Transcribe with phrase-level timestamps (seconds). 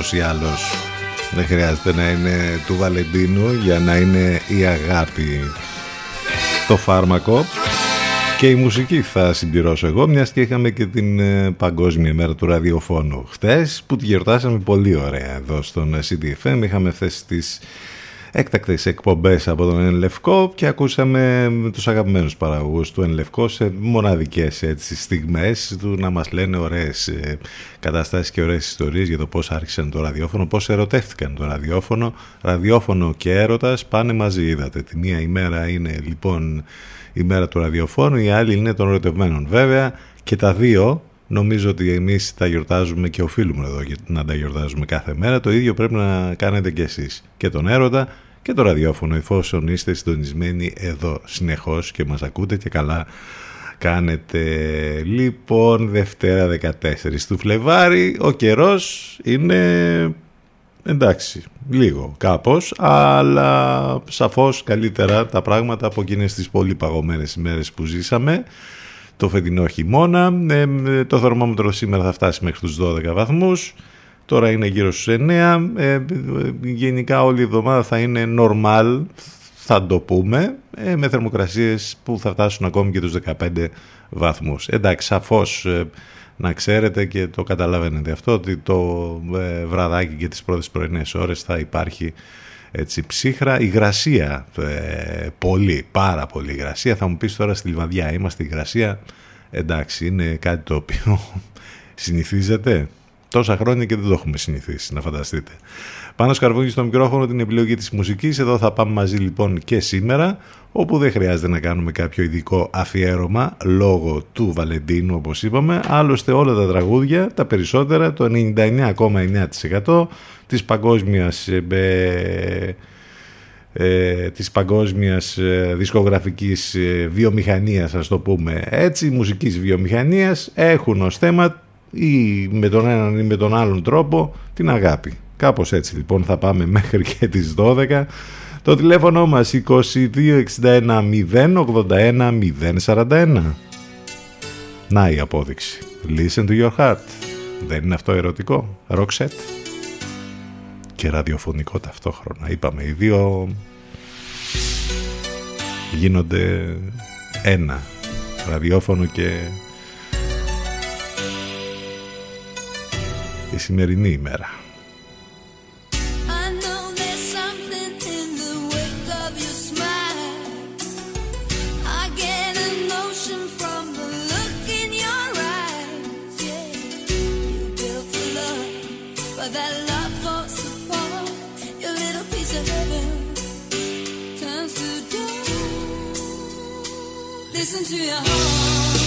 [0.00, 0.74] Ούτως ή άλλως.
[1.30, 5.40] Δεν χρειάζεται να είναι του Βαλεντίνου για να είναι η αγάπη
[6.68, 7.44] το φάρμακο.
[8.38, 12.46] Και η μουσική θα συμπληρώσω εγώ μιας και είχαμε και την ε, παγκόσμια μέρα του
[12.46, 17.58] ραδιοφώνου χτες που τη γιορτάσαμε πολύ ωραία εδώ στον CDFM είχαμε θέσει τις
[18.32, 24.96] έκτακτες εκπομπές από τον Ενλευκό και ακούσαμε τους αγαπημένους παραγωγούς του Ενλευκό σε μοναδικές έτσι,
[24.96, 27.38] στιγμές του να μας λένε ωραίες ε,
[27.80, 32.14] καταστάσεις και ωραίες ιστορίες για το πώς άρχισαν το ραδιόφωνο, πώς ερωτεύτηκαν το ραδιόφωνο.
[32.40, 34.82] Ραδιόφωνο και έρωτας πάνε μαζί, είδατε.
[34.82, 36.64] Τη μία ημέρα είναι λοιπόν
[37.12, 39.46] η μέρα του ραδιοφώνου, η άλλη είναι των ερωτευμένων.
[39.48, 39.92] Βέβαια
[40.22, 45.14] και τα δύο Νομίζω ότι εμείς τα γιορτάζουμε και οφείλουμε εδώ να τα γιορτάζουμε κάθε
[45.14, 45.40] μέρα.
[45.40, 47.24] Το ίδιο πρέπει να κάνετε κι εσείς.
[47.36, 48.08] Και τον έρωτα
[48.42, 53.06] και το ραδιόφωνο εφόσον είστε συντονισμένοι εδώ συνεχώς και μας ακούτε και καλά
[53.78, 54.42] κάνετε.
[55.04, 60.14] Λοιπόν, Δευτέρα 14 του Φλεβάρι, ο καιρός είναι
[60.84, 67.84] εντάξει, λίγο κάπως, αλλά σαφώς καλύτερα τα πράγματα από εκείνες τις πολύ παγωμένες ημέρες που
[67.84, 68.44] ζήσαμε
[69.20, 70.32] το φετινό χειμώνα.
[70.50, 73.74] Ε, το θερμόμετρο σήμερα θα φτάσει μέχρι τους 12 βαθμούς.
[74.24, 75.70] Τώρα είναι γύρω στους 9.
[75.76, 76.00] Ε,
[76.62, 79.02] γενικά όλη η εβδομάδα θα είναι normal,
[79.54, 83.70] θα το πούμε, ε, με θερμοκρασίες που θα φτάσουν ακόμη και τους 15
[84.10, 84.68] βαθμούς.
[84.68, 85.66] Εντάξει, σαφώς
[86.36, 88.80] να ξέρετε και το καταλαβαίνετε αυτό ότι το
[89.66, 92.12] βραδάκι και τις πρώτες πρωινές ώρες θα υπάρχει
[92.72, 96.96] έτσι ψύχρα, υγρασία, ε, πολύ, πάρα πολύ υγρασία.
[96.96, 99.00] Θα μου πεις τώρα στη Λιβαδιά, είμαστε υγρασία,
[99.50, 101.20] εντάξει, είναι κάτι το οποίο
[101.94, 102.88] συνηθίζεται.
[103.28, 105.50] Τόσα χρόνια και δεν το έχουμε συνηθίσει, να φανταστείτε.
[106.20, 108.38] Πάνω σκαρβούνι στο μικρόφωνο την επιλογή της μουσικής.
[108.38, 110.38] Εδώ θα πάμε μαζί λοιπόν και σήμερα,
[110.72, 115.80] όπου δεν χρειάζεται να κάνουμε κάποιο ειδικό αφιέρωμα λόγω του Βαλεντίνου όπως είπαμε.
[115.86, 118.28] Άλλωστε όλα τα τραγούδια, τα περισσότερα, το
[119.84, 120.06] 99,9%
[120.46, 122.76] της παγκόσμιας ε,
[123.72, 131.18] ε, της παγκόσμιας ε, δισκογραφικής ε, βιομηχανίας ας το πούμε έτσι, μουσικής βιομηχανίας έχουν ως
[131.18, 135.12] θέμα ή με τον έναν ή με τον άλλον τρόπο την αγάπη.
[135.40, 138.04] Κάπως έτσι λοιπόν θα πάμε μέχρι και τις 12.
[138.62, 142.52] Το τηλέφωνο μας 2261 081
[142.84, 143.42] 041.
[144.88, 145.78] Να η απόδειξη.
[146.08, 146.96] Listen to your heart.
[147.66, 148.78] Δεν είναι αυτό ερωτικό.
[148.88, 149.28] Roxette
[150.94, 152.50] και ραδιοφωνικό ταυτόχρονα.
[152.50, 153.48] Είπαμε, οι δύο
[155.94, 156.76] γίνονται
[157.42, 157.80] ένα.
[158.50, 159.38] Ραδιόφωνο και
[163.54, 164.59] η σημερινή ημέρα.
[187.72, 188.99] Listen to your heart.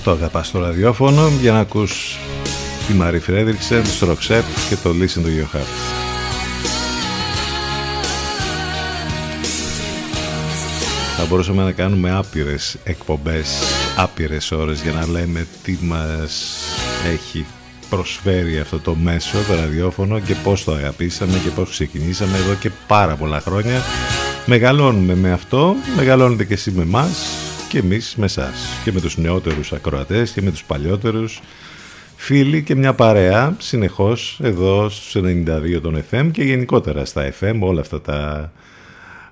[0.00, 2.18] Αυτό αγαπάς το ραδιόφωνο για να ακούς
[2.86, 5.66] τη Μαρή Φρέδριξεν, το Ροξέπ και το Listen to Your Heart.
[11.16, 13.58] Θα μπορούσαμε να κάνουμε άπειρες εκπομπές,
[13.96, 16.56] άπειρες ώρες για να λέμε τι μας
[17.12, 17.46] έχει
[17.90, 22.70] προσφέρει αυτό το μέσο, το ραδιόφωνο και πώς το αγαπήσαμε και πώς ξεκινήσαμε εδώ και
[22.86, 23.82] πάρα πολλά χρόνια.
[24.46, 27.39] Μεγαλώνουμε με αυτό, μεγαλώνετε και εσύ με εμάς
[27.70, 28.52] και εμείς με εσά
[28.84, 31.40] και με τους νεότερους ακροατές και με τους παλιότερους
[32.16, 37.80] φίλοι και μια παρέα συνεχώς εδώ στους 92 των FM και γενικότερα στα FM όλα
[37.80, 38.52] αυτά τα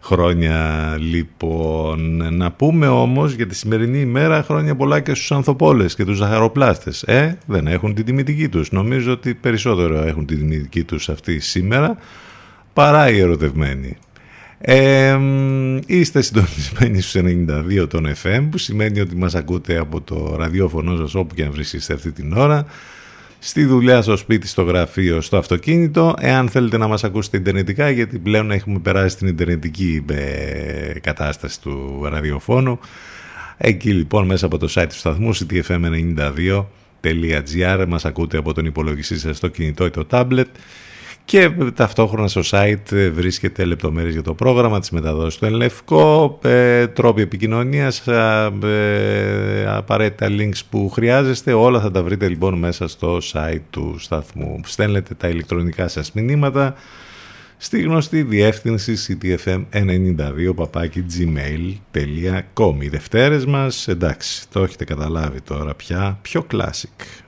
[0.00, 2.34] χρόνια λοιπόν.
[2.36, 7.02] Να πούμε όμως για τη σημερινή ημέρα χρόνια πολλά και στους ανθοπόλες και τους ζαχαροπλάστες.
[7.02, 8.70] Ε, δεν έχουν την τιμητική τους.
[8.70, 11.96] Νομίζω ότι περισσότερο έχουν την τιμητική τους αυτή σήμερα
[12.72, 13.96] παρά οι ερωτευμένοι.
[14.60, 15.18] Ε,
[15.86, 21.14] είστε συντονισμένοι στους 92 των FM που σημαίνει ότι μας ακούτε από το ραδιόφωνο σας
[21.14, 22.66] όπου και αν βρίσκεστε αυτή την ώρα.
[23.38, 26.14] Στη δουλειά, στο σπίτι, στο γραφείο, στο αυτοκίνητο.
[26.18, 32.06] Εάν θέλετε να μας ακούσετε ιντερνετικά γιατί πλέον έχουμε περάσει την ιντερνετική ε, κατάσταση του
[32.10, 32.78] ραδιοφώνου.
[33.56, 39.36] Εκεί λοιπόν μέσα από το site του σταθμού ctfm92.gr μας ακούτε από τον υπολογιστή σας
[39.36, 40.44] στο κινητό ή το tablet
[41.28, 47.22] και ταυτόχρονα στο site βρίσκεται λεπτομέρειες για το πρόγραμμα, της μεταδόσης του Ενλευκό, ε, τρόποι
[47.22, 53.96] επικοινωνίας, ε, απαραίτητα links που χρειάζεστε, όλα θα τα βρείτε λοιπόν μέσα στο site του
[53.98, 54.60] σταθμού.
[54.64, 56.74] Στέλνετε τα ηλεκτρονικά σας μηνύματα
[57.56, 60.52] στη γνωστή διεύθυνση ctfm92
[61.18, 67.27] gmail.com Οι Δευτέρες μας, εντάξει, το έχετε καταλάβει τώρα πια, πιο classic.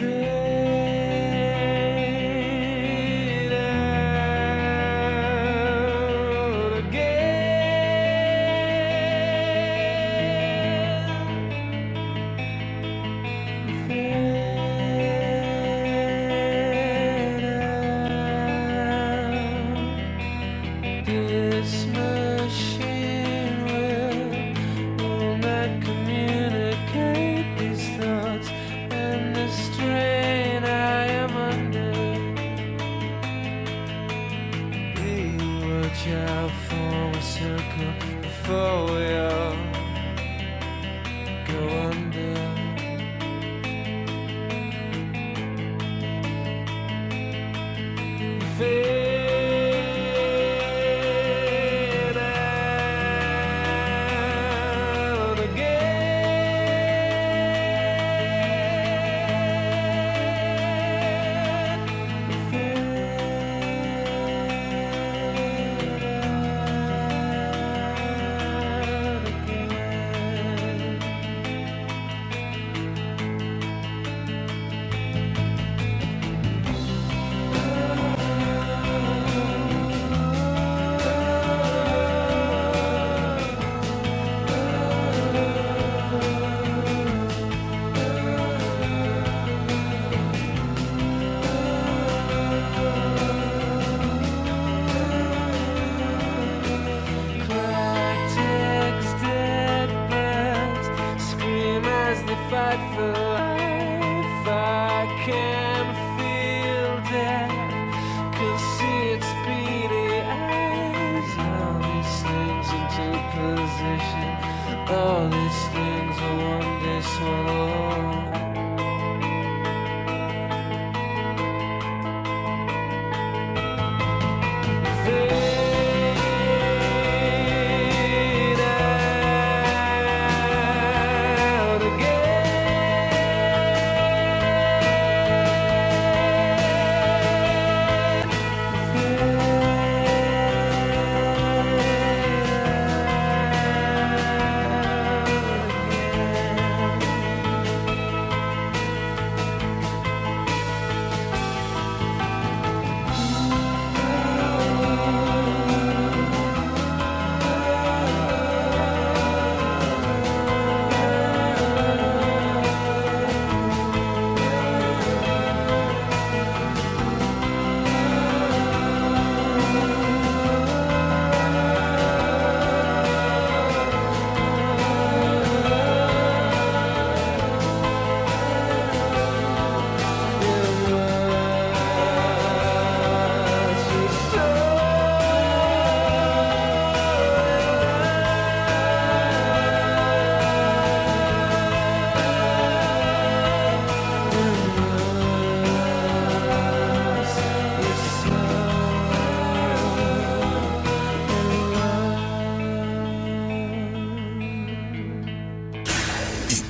[0.00, 0.39] fail.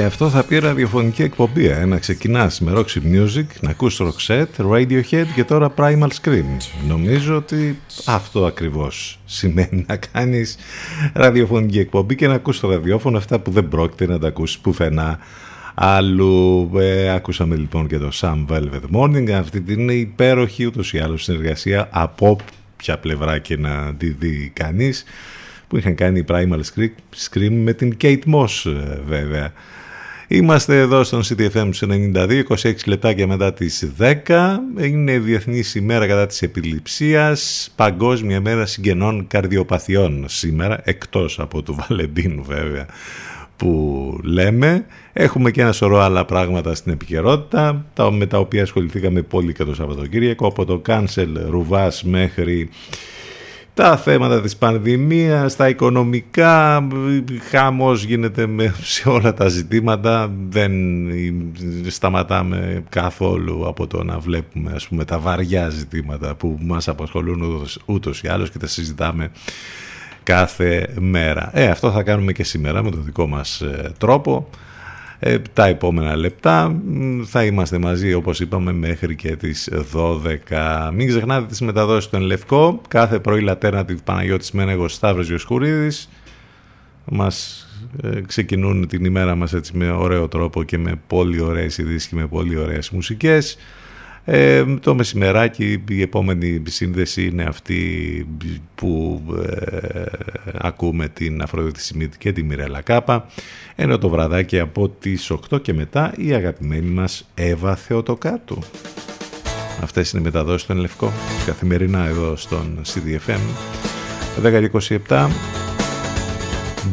[0.00, 1.66] Και αυτό θα πει ραδιοφωνική εκπομπή.
[1.66, 6.44] Ε, να ξεκινάς με Roxy Music, να ακούς Roxette, Radiohead και τώρα Primal Scream.
[6.88, 10.56] Νομίζω ότι αυτό ακριβώς σημαίνει να κάνεις
[11.12, 15.18] ραδιοφωνική εκπομπή και να ακούς το ραδιόφωνο αυτά που δεν πρόκειται να τα ακούσεις πουθενά
[15.74, 16.70] άλλου.
[16.78, 21.88] Ε, ακούσαμε λοιπόν και το Sam Velvet Morning, αυτή την υπέροχη ούτως ή άλλως συνεργασία
[21.90, 22.36] από
[22.76, 25.04] ποια πλευρά και να τη δει κανείς
[25.68, 26.60] που είχαν κάνει Primal
[27.28, 29.52] Scream με την Kate Moss ε, βέβαια.
[30.32, 31.70] Είμαστε εδώ στον CTFM
[32.14, 34.58] 92, 26 λεπτάκια μετά τις 10.
[34.80, 42.44] Είναι Διεθνής ημέρα κατά της επιληψίας, Παγκόσμια μέρα συγγενών καρδιοπαθειών σήμερα, εκτός από του Βαλεντίνου
[42.44, 42.86] βέβαια
[43.56, 44.86] που λέμε.
[45.12, 49.74] Έχουμε και ένα σωρό άλλα πράγματα στην επικαιρότητα, με τα οποία ασχοληθήκαμε πολύ και το
[49.74, 52.68] Σαββατοκύριακο, από το cancel ρουβάς μέχρι
[53.80, 56.88] τα θέματα της πανδημίας, τα οικονομικά,
[57.50, 60.72] χάμος γίνεται με, σε όλα τα ζητήματα, δεν
[61.86, 67.78] σταματάμε καθόλου από το να βλέπουμε ας πούμε, τα βαριά ζητήματα που μας απασχολούν ούτως,
[67.84, 69.30] ούτως ή άλλως και τα συζητάμε
[70.22, 71.50] κάθε μέρα.
[71.52, 74.48] Ε, αυτό θα κάνουμε και σήμερα με τον δικό μας ε, τρόπο
[75.22, 76.80] Ε, τα επόμενα λεπτά
[77.24, 80.90] θα είμαστε μαζί όπως είπαμε μέχρι και τις 12.
[80.94, 82.80] Μην ξεχνάτε τις μεταδόσεις του Λευκό.
[82.88, 86.08] Κάθε πρωί Λατέρνα Παναγιώτης Μένεγος Σταύρος Γιωσχουρίδης.
[87.04, 87.66] Μας
[88.02, 92.16] ε, ξεκινούν την ημέρα μας έτσι με ωραίο τρόπο και με πολύ ωραίες ειδήσεις και
[92.16, 93.56] με πολύ ωραίες μουσικές.
[94.24, 98.26] Ε, το μεσημεράκι η επόμενη σύνδεση είναι αυτή
[98.74, 100.02] που ε,
[100.58, 103.26] ακούμε την Αφροδίτη Σιμίτη και τη Μιρέλα Κάπα
[103.76, 108.58] ενώ το βραδάκι από τις 8 και μετά η αγαπημένη μας Εύα Θεοτοκάτου.
[109.82, 111.12] Αυτές είναι οι μεταδόσεις των Λευκό
[111.46, 113.40] καθημερινά εδώ στον CDFM
[115.08, 115.28] 1027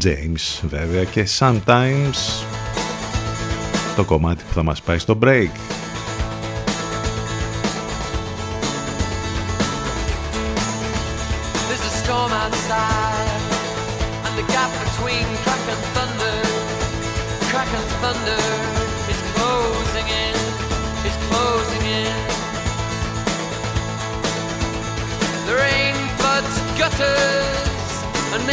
[0.04, 2.46] James βέβαια και Sometimes
[3.96, 5.50] το κομμάτι που θα μας πάει στο break.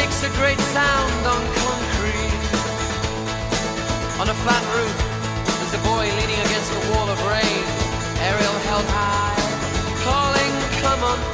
[0.04, 2.40] A great sound on concrete.
[4.20, 4.96] On a flat roof,
[5.58, 7.64] there's a boy leaning against a wall of rain,
[8.20, 9.36] aerial held high,
[10.04, 11.34] calling, Come on,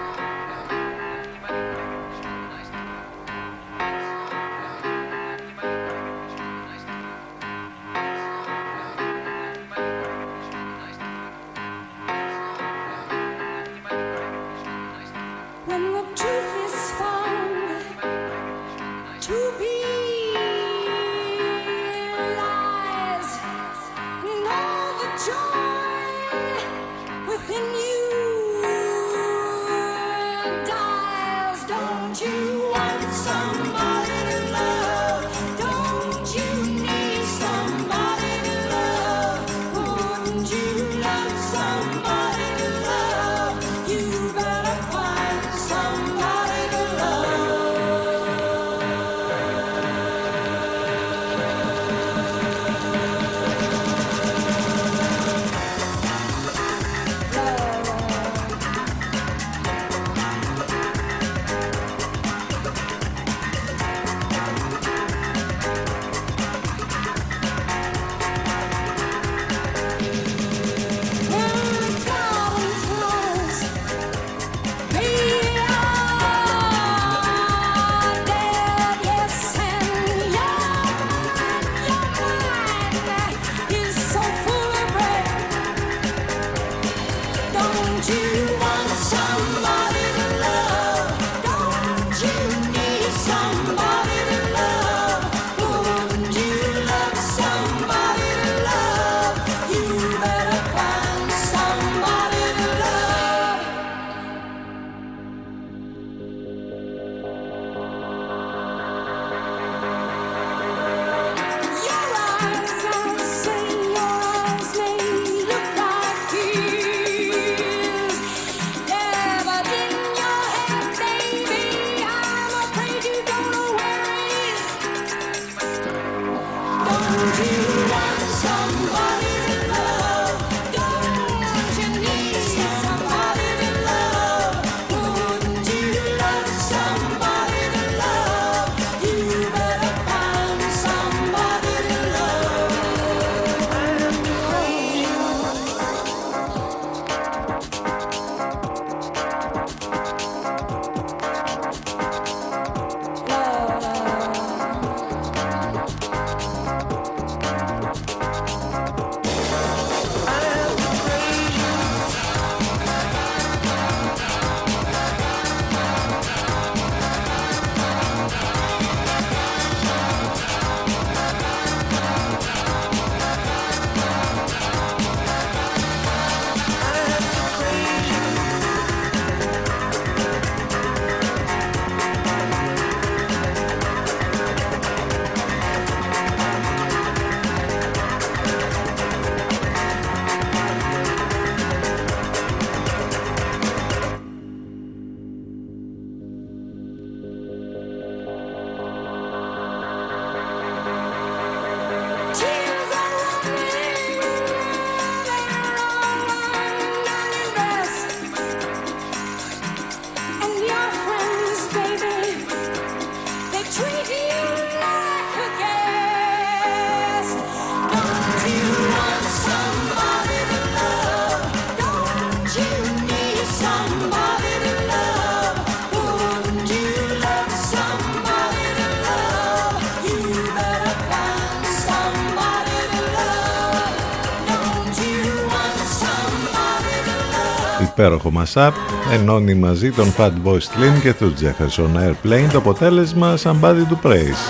[238.01, 238.71] Υπέροχο mashup
[239.13, 244.41] ενώνει μαζί τον Fatboy Slim και του Jefferson Airplane το αποτέλεσμα Somebody to Praise.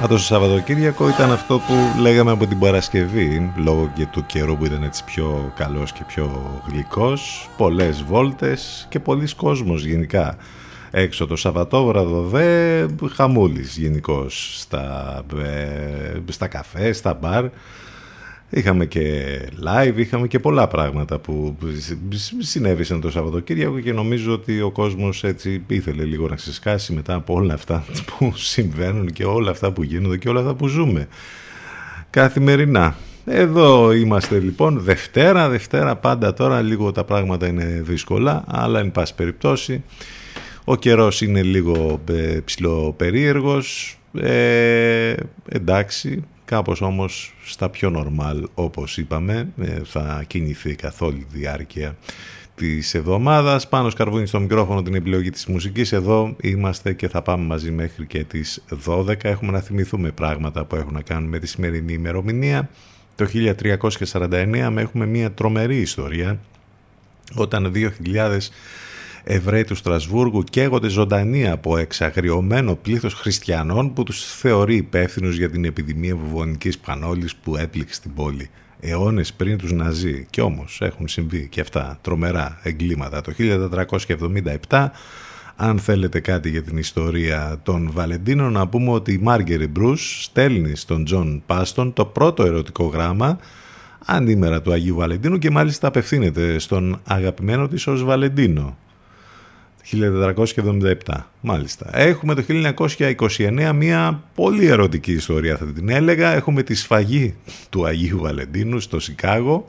[0.00, 4.64] Πάντως το Σαββατοκύριακο ήταν αυτό που λέγαμε από την Παρασκευή λόγω και του καιρού που
[4.64, 10.36] ήταν έτσι πιο καλός και πιο γλυκός πολλές βόλτες και πολλοί κόσμος γενικά
[10.96, 17.44] έξω το Σαββατόβραδο δε χαμούλης γενικώς στα, ε, στα καφέ, στα μπαρ
[18.50, 21.56] Είχαμε και live, είχαμε και πολλά πράγματα που
[22.38, 27.34] συνέβησαν το Σαββατοκύριακο και νομίζω ότι ο κόσμος έτσι ήθελε λίγο να ξεσκάσει μετά από
[27.34, 31.08] όλα αυτά που συμβαίνουν και όλα αυτά που γίνονται και όλα αυτά που ζούμε
[32.10, 32.96] καθημερινά.
[33.24, 39.14] Εδώ είμαστε λοιπόν Δευτέρα, Δευτέρα πάντα τώρα λίγο τα πράγματα είναι δύσκολα αλλά εν πάση
[39.14, 39.82] περιπτώσει
[40.64, 43.98] ο καιρός είναι λίγο ε, ψηλοπερίεργος.
[44.20, 45.14] Ε,
[45.48, 51.96] εντάξει κάπως όμως στα πιο normal όπως είπαμε ε, θα κινηθεί καθ' όλη τη διάρκεια
[52.54, 53.68] της εβδομάδας.
[53.68, 55.92] Πάνω σκαρβούνι στο μικρόφωνο την επιλογή της μουσικής.
[55.92, 60.76] Εδώ είμαστε και θα πάμε μαζί μέχρι και τις 12 έχουμε να θυμηθούμε πράγματα που
[60.76, 62.70] έχουν να κάνουν με τη σημερινή ημερομηνία.
[63.14, 63.26] Το
[64.10, 66.38] 1349 έχουμε μια τρομερή ιστορία.
[67.34, 68.38] Όταν 2000
[69.26, 75.64] Εβραίοι του Στρασβούργου καίγονται ζωντανοί από εξαγριωμένο πλήθος χριστιανών που τους θεωρεί υπεύθυνους για την
[75.64, 80.26] επιδημία βουβονικής πανώλης που έπληξε την πόλη αιώνες πριν τους Ναζί.
[80.30, 83.20] Και όμως έχουν συμβεί και αυτά τρομερά εγκλήματα.
[83.20, 83.32] Το
[84.68, 84.86] 1477
[85.56, 90.76] αν θέλετε κάτι για την ιστορία των Βαλεντίνων να πούμε ότι η Μάργκερι Μπρούς στέλνει
[90.76, 93.38] στον Τζον Πάστον το πρώτο ερωτικό γράμμα
[94.06, 98.76] αντίμερα του Αγίου Βαλεντίνου και μάλιστα απευθύνεται στον αγαπημένο της ως Βαλεντίνο
[99.92, 100.92] 1477,
[101.40, 101.90] μάλιστα.
[101.92, 106.34] Έχουμε το 1929 μια πολύ ερωτική ιστορία θα την έλεγα.
[106.34, 107.34] Έχουμε τη σφαγή
[107.70, 109.68] του Αγίου Βαλεντίνου στο Σικάγο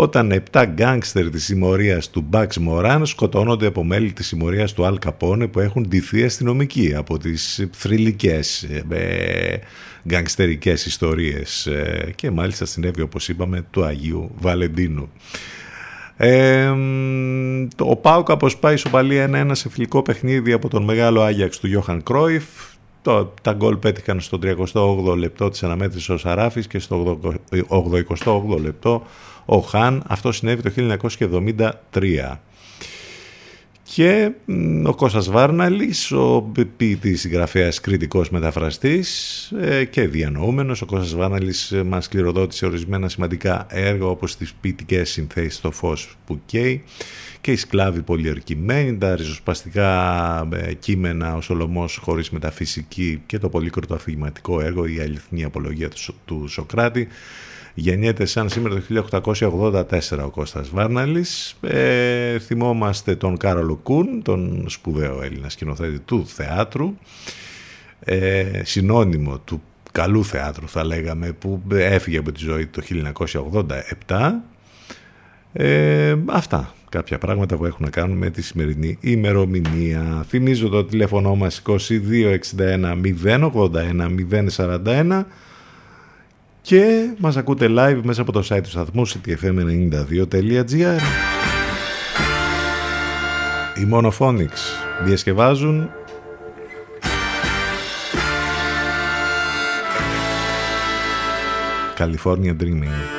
[0.00, 4.98] όταν 7 γκάγκστερ της συμμορίας του Μπαξ Μοράν σκοτώνονται από μέλη της συμμορίας του Αλ
[4.98, 9.58] Καπόνε που έχουν ντυθεί αστυνομικοί από τις θρηλυκές ε,
[10.08, 15.10] γκάγκστερικές ιστορίες ε, και μάλιστα συνέβη όπως είπαμε του Αγίου Βαλεντίνου.
[16.20, 16.72] Ε,
[17.78, 22.44] ο Πάουκ αποσπάει ισοπαλία 1-1 σε φιλικό παιχνίδι από τον μεγάλο Άγιαξ του Γιώχαν Κρόιφ.
[23.02, 24.38] Το, τα γκολ πέτυχαν στο
[25.12, 27.20] 38 λεπτό της αναμέτρησης ο Σαράφης και στο
[28.24, 29.02] 88 λεπτό
[29.44, 30.02] ο Χάν.
[30.06, 30.98] Αυτό συνέβη το
[31.92, 32.36] 1973.
[33.94, 34.30] Και
[34.84, 40.82] ο Κώστας Βάρναλης, ο ποιητής συγγραφέας κριτικός μεταφραστής ε, και διανοούμενος.
[40.82, 46.16] Ο Κώστας Βάρναλης ε, μας κληροδότησε ορισμένα σημαντικά έργα όπως τις ποιητικές συνθέσεις στο φως
[46.26, 46.84] που καίει
[47.40, 53.94] και οι σκλάβοι πολιορκημένοι, τα ριζοσπαστικά ε, κείμενα «Ο Σολομός χωρίς μεταφυσική» και το πολύκροτο
[53.94, 55.88] αφηγηματικό έργο «Η αληθινή απολογία
[56.24, 57.08] του Σοκράτη»
[57.80, 59.04] Γεννιέται σαν σήμερα το
[60.10, 61.56] 1884 ο Κώστας Βάρναλης.
[61.60, 66.94] Ε, θυμόμαστε τον Κάρολο Κούν, τον σπουδαίο Έλληνα σκηνοθέτη του θεάτρου,
[68.00, 69.62] ε, συνώνυμο του
[69.92, 72.82] καλού θεάτρου θα λέγαμε, που έφυγε από τη ζωή το
[74.06, 74.42] 1987.
[75.52, 80.24] Ε, αυτά κάποια πράγματα που έχουν να κάνουν με τη σημερινή ημερομηνία.
[80.28, 84.14] Θυμίζω το τηλέφωνο μας 2261 081
[84.56, 85.24] 041
[86.60, 91.00] και μας ακούτε live μέσα από το site του σταθμού ctfm92.gr
[93.76, 94.60] Οι Monophonics
[95.04, 95.90] διασκευάζουν.
[101.98, 103.17] California Dreaming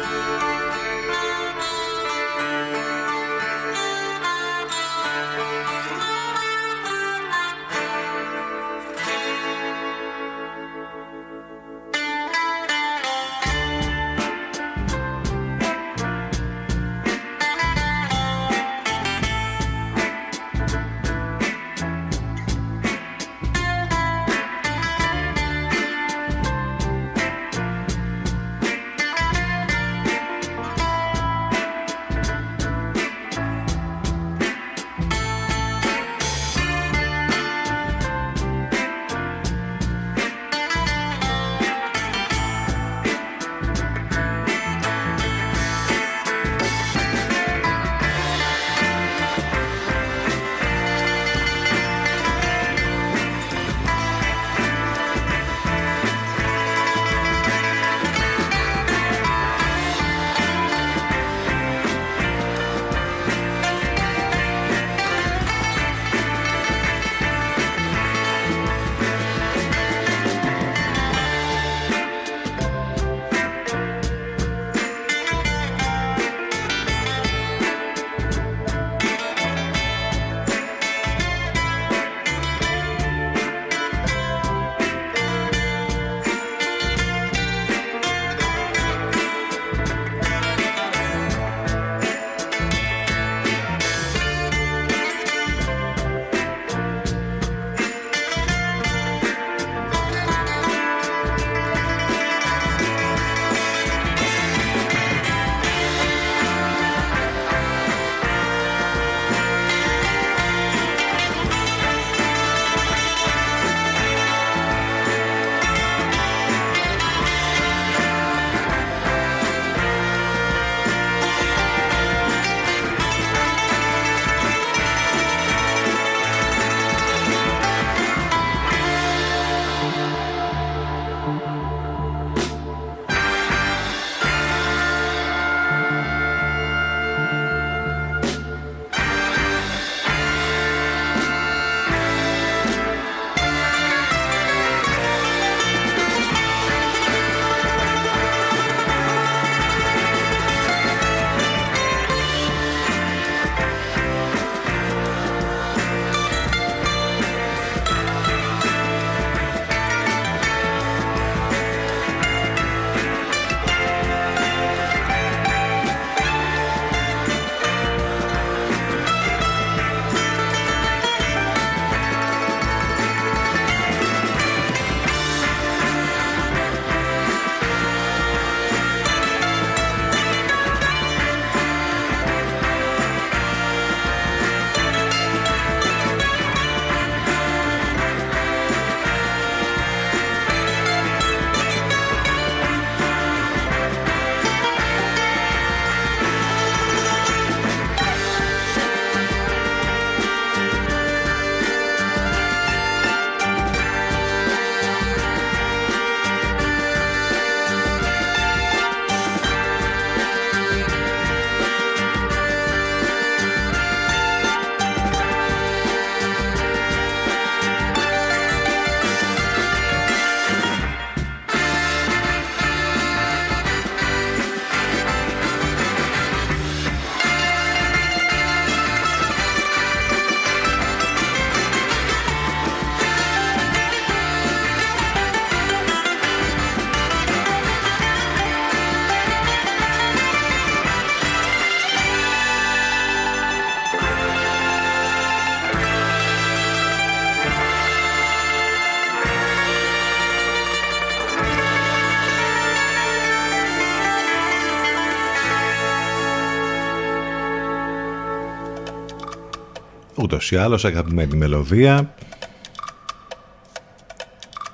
[260.29, 262.13] ούτως ή άλλως αγαπημένη μελωδία.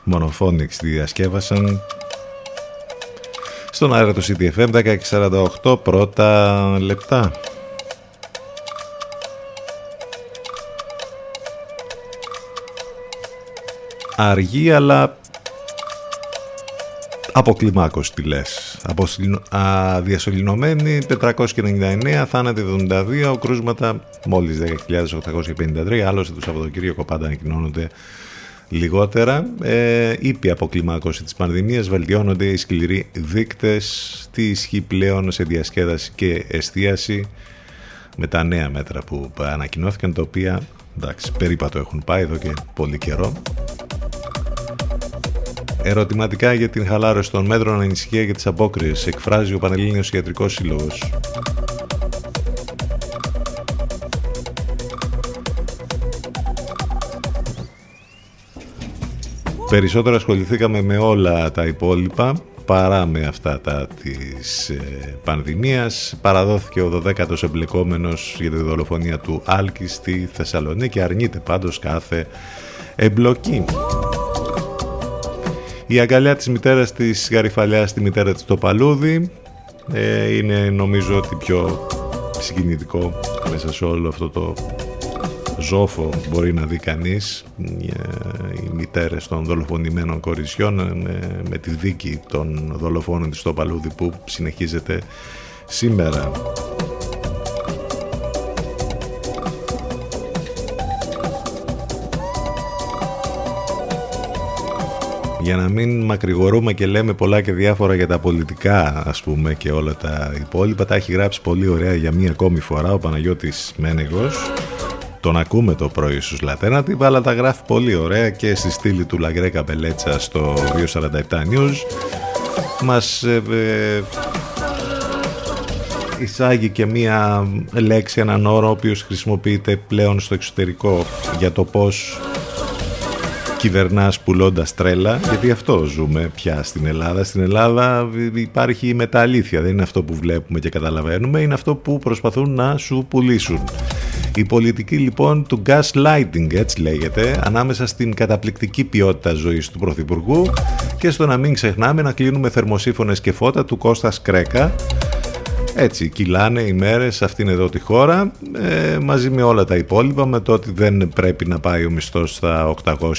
[0.03, 1.81] Μονοφόνιξ τη διασκεύασαν.
[3.71, 4.97] Στον αέρα του CTFM
[5.63, 7.31] 1048 πρώτα λεπτά.
[14.15, 15.17] Αργή αλλά
[17.37, 18.77] αποκλιμάκωση τι λες.
[20.01, 27.87] Διασωληνωμένη 499, θάνατοι 72, κρούσματα μόλις 10.853, άλλωστε το Σαββατοκύριακο πάντα ανακοινώνονται
[28.69, 29.45] λιγότερα.
[29.61, 36.45] Ε, ήπια αποκλιμάκωση της πανδημίας, βελτιώνονται οι σκληροί δείκτες, τι ισχύει πλέον σε διασκέδαση και
[36.47, 37.25] εστίαση
[38.17, 40.61] με τα νέα μέτρα που ανακοινώθηκαν, τα οποία
[40.97, 43.33] εντάξει, περίπατο έχουν πάει εδώ και πολύ καιρό.
[45.87, 51.13] Ερωτηματικά για την χαλάρωση των μέτρων ανησυχία για τις απόκριες εκφράζει ο Πανελλήνιος Ιατρικός Σύλλογος.
[59.69, 62.33] Περισσότερο ασχοληθήκαμε με όλα τα υπόλοιπα
[62.65, 66.17] παρά με αυτά τα της ε, πανδημίας.
[66.21, 70.99] Παραδόθηκε ο 12ος εμπλεκόμενος για τη δολοφονία του Άλκη στη Θεσσαλονίκη.
[70.99, 72.27] Αρνείται πάντως κάθε
[72.95, 73.63] εμπλοκή.
[75.87, 79.31] Η αγκαλιά της μητέρας της Γαριφαλιάς στη μητέρα της το παλούδι
[79.93, 81.87] ε, είναι νομίζω ότι πιο
[82.39, 83.19] συγκινητικό
[83.51, 84.53] μέσα σε όλο αυτό το
[85.59, 92.19] ζόφο μπορεί να δει κανείς οι μητέρες των δολοφονημένων κορισιών ε, με, με τη δίκη
[92.27, 95.01] των δολοφόνων της στο παλούδι που συνεχίζεται
[95.65, 96.31] σήμερα.
[105.45, 109.71] Για να μην μακρηγορούμε και λέμε πολλά και διάφορα για τα πολιτικά ας πούμε και
[109.71, 114.51] όλα τα υπόλοιπα τα έχει γράψει πολύ ωραία για μία ακόμη φορά ο Παναγιώτης Μένεγος
[115.19, 119.17] τον ακούμε το πρωί στους Λατέρνατη αλλά τα γράφει πολύ ωραία και στη στήλη του
[119.17, 120.53] Λαγκρέ Καπελέτσα στο
[120.93, 121.75] 247 News.
[122.81, 124.03] Μας ε, ε,
[126.19, 131.05] εισάγει και μία λέξη, έναν όρο ο οποίος χρησιμοποιείται πλέον στο εξωτερικό
[131.39, 132.19] για το πώς
[133.65, 137.23] κυβερνάς πουλώντας τρέλα, γιατί αυτό ζούμε πια στην Ελλάδα.
[137.23, 141.99] Στην Ελλάδα υπάρχει η μεταλήθεια, δεν είναι αυτό που βλέπουμε και καταλαβαίνουμε, είναι αυτό που
[141.99, 143.63] προσπαθούν να σου πουλήσουν.
[144.35, 150.45] Η πολιτική λοιπόν του gaslighting έτσι λέγεται ανάμεσα στην καταπληκτική ποιότητα ζωής του Πρωθυπουργού
[150.99, 154.75] και στο να μην ξεχνάμε να κλείνουμε θερμοσύφωνες και φώτα του Κώστας Κρέκα
[155.77, 160.25] έτσι κυλάνε οι μέρες σε αυτήν εδώ τη χώρα ε, μαζί με όλα τα υπόλοιπα
[160.25, 163.09] με το ότι δεν πρέπει να πάει ο μισθός στα 800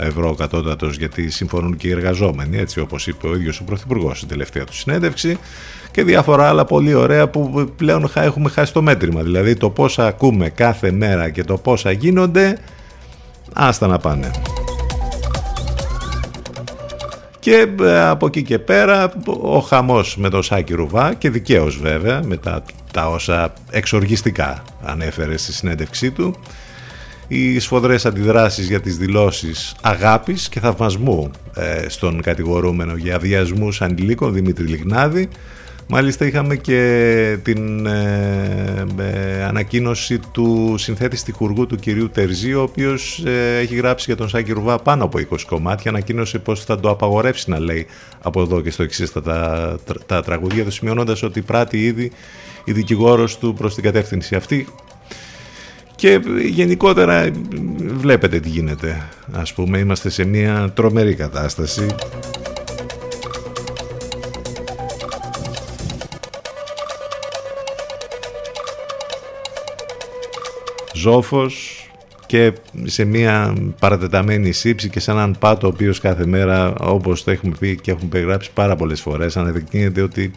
[0.00, 4.28] ευρώ κατώτατος γιατί συμφωνούν και οι εργαζόμενοι έτσι όπως είπε ο ίδιος ο Πρωθυπουργός στην
[4.28, 5.38] τελευταία του συνέντευξη
[5.90, 10.48] και διάφορα άλλα πολύ ωραία που πλέον έχουμε χάσει το μέτρημα δηλαδή το πόσα ακούμε
[10.48, 12.58] κάθε μέρα και το πόσα γίνονται
[13.52, 14.30] άστα να πάνε.
[17.40, 22.22] Και ε, από εκεί και πέρα ο χαμός με τον Σάκη Ρουβά και δικαίως βέβαια
[22.24, 22.62] με τα,
[22.92, 26.34] τα όσα εξοργιστικά ανέφερε στη συνέντευξή του.
[27.28, 34.32] Οι σφοδρές αντιδράσεις για τις δηλώσεις αγάπης και θαυμασμού ε, στον κατηγορούμενο για βιασμούς ανηλίκων
[34.32, 35.28] Δημήτρη Λιγνάδη
[35.90, 43.22] Μάλιστα είχαμε και την ε, ε, ανακοίνωση του συνθέτη στιχουργού του κυρίου Τερζή, ο οποίος
[43.24, 46.90] ε, έχει γράψει για τον Σάκη Ρουβά πάνω από 20 κομμάτια, ανακοίνωσε πως θα το
[46.90, 47.86] απαγορεύσει να λέει
[48.22, 52.12] από εδώ και στο εξής τα, τα, τα τραγούδια του, σημειώνοντας ότι πράττει ήδη
[52.64, 54.66] η δικηγόρος του προς την κατεύθυνση αυτή.
[55.94, 57.30] Και γενικότερα
[57.80, 59.08] βλέπετε τι γίνεται.
[59.32, 61.86] Ας πούμε είμαστε σε μια τρομερή κατάσταση
[70.98, 71.82] ζόφος
[72.26, 72.52] και
[72.84, 77.54] σε μια παρατεταμένη σύψη και σε έναν πάτο ο οποίος κάθε μέρα όπως το έχουμε
[77.58, 80.30] πει και έχουμε περιγράψει πάρα πολλές φορές αναδεικνύεται ότι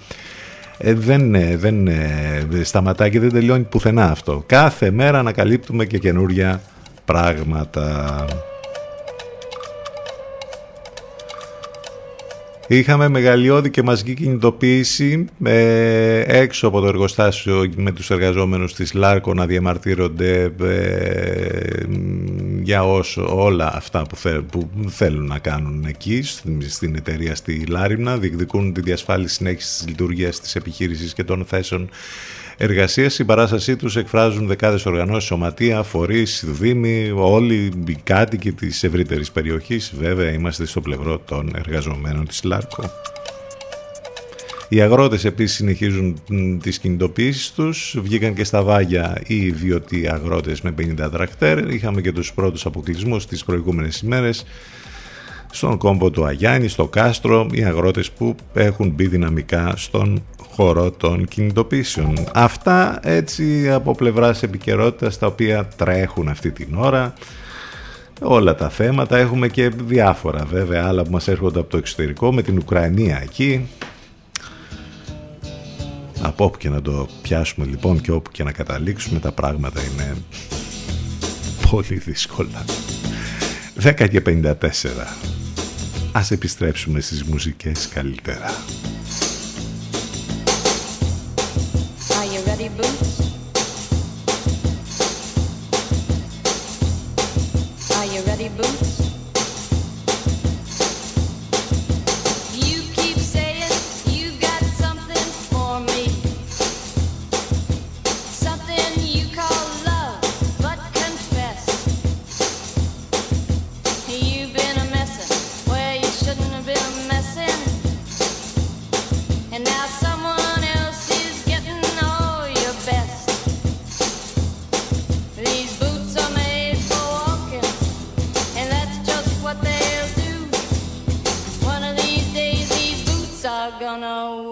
[0.78, 1.90] ε, δεν, δεν
[2.64, 4.44] σταματάει και δεν τελειώνει πουθενά αυτό.
[4.46, 6.62] Κάθε μέρα ανακαλύπτουμε και καινούρια
[7.06, 8.26] πράγματα.
[12.74, 19.34] Είχαμε μεγαλειώδη και μαζική κινητοποίηση ε, έξω από το εργοστάσιο με τους εργαζόμενους της Λάρκο
[19.34, 21.84] να διαμαρτύρονται ε,
[22.62, 26.24] για όσο, όλα αυτά που, που, θέλουν να κάνουν εκεί
[26.68, 28.18] στην εταιρεία στη Λάριμνα.
[28.18, 31.90] Διεκδικούν τη διασφάλιση συνέχισης της λειτουργίας της επιχείρησης και των θέσεων
[32.64, 33.10] εργασία.
[33.10, 39.94] Στην παράστασή τους εκφράζουν δεκάδες οργανώσεις, σωματεία, φορείς, δήμοι, όλοι οι κάτοικοι της ευρύτερης περιοχής.
[40.00, 42.84] Βέβαια, είμαστε στο πλευρό των εργαζομένων της ΛΑΡΚΟ.
[44.70, 46.22] Οι αγρότες επίσης συνεχίζουν
[46.62, 47.96] τις κινητοποιήσεις τους.
[48.02, 51.74] Βγήκαν και στα Βάγια οι ιδιωτοί αγρότες με 50 τρακτέρ.
[51.74, 54.46] Είχαμε και τους πρώτους αποκλεισμούς τις προηγούμενες ημέρες
[55.52, 61.28] στον κόμπο του Αγιάννη, στο Κάστρο, οι αγρότες που έχουν μπει δυναμικά στον χώρο των
[61.28, 62.14] κινητοποιήσεων.
[62.34, 67.14] Αυτά έτσι από πλευράς επικαιρότητας τα οποία τρέχουν αυτή την ώρα.
[68.22, 72.42] Όλα τα θέματα, έχουμε και διάφορα βέβαια άλλα που μας έρχονται από το εξωτερικό με
[72.42, 73.68] την Ουκρανία εκεί.
[76.22, 80.16] Από όπου και να το πιάσουμε λοιπόν και όπου και να καταλήξουμε τα πράγματα είναι
[81.72, 82.66] πολύ δύσκολα.
[83.82, 84.54] 10 και 54.
[86.12, 88.52] Ας επιστρέψουμε στις μουσικές καλύτερα.
[92.70, 93.01] Booth.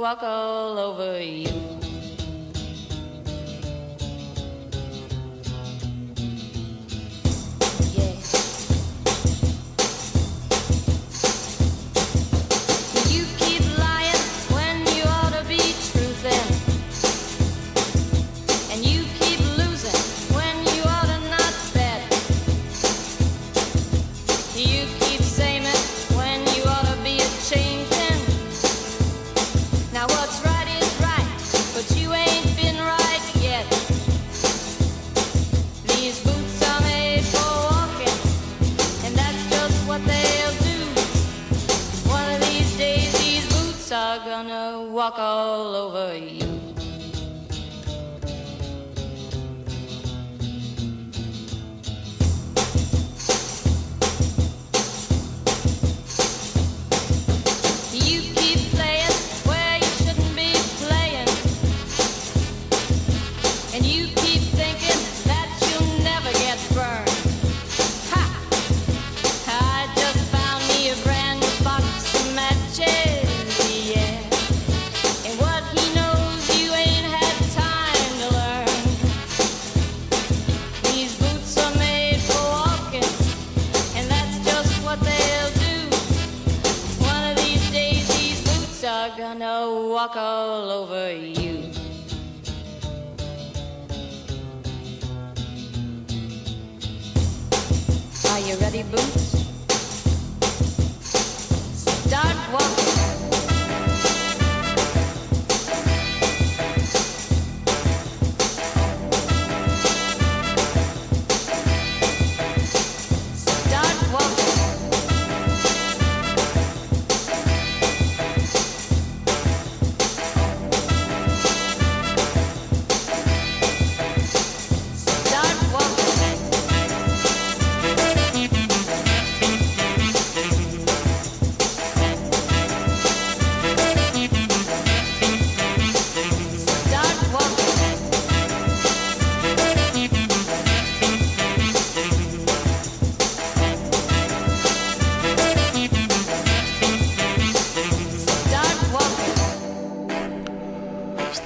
[0.09, 1.48] walk all over you.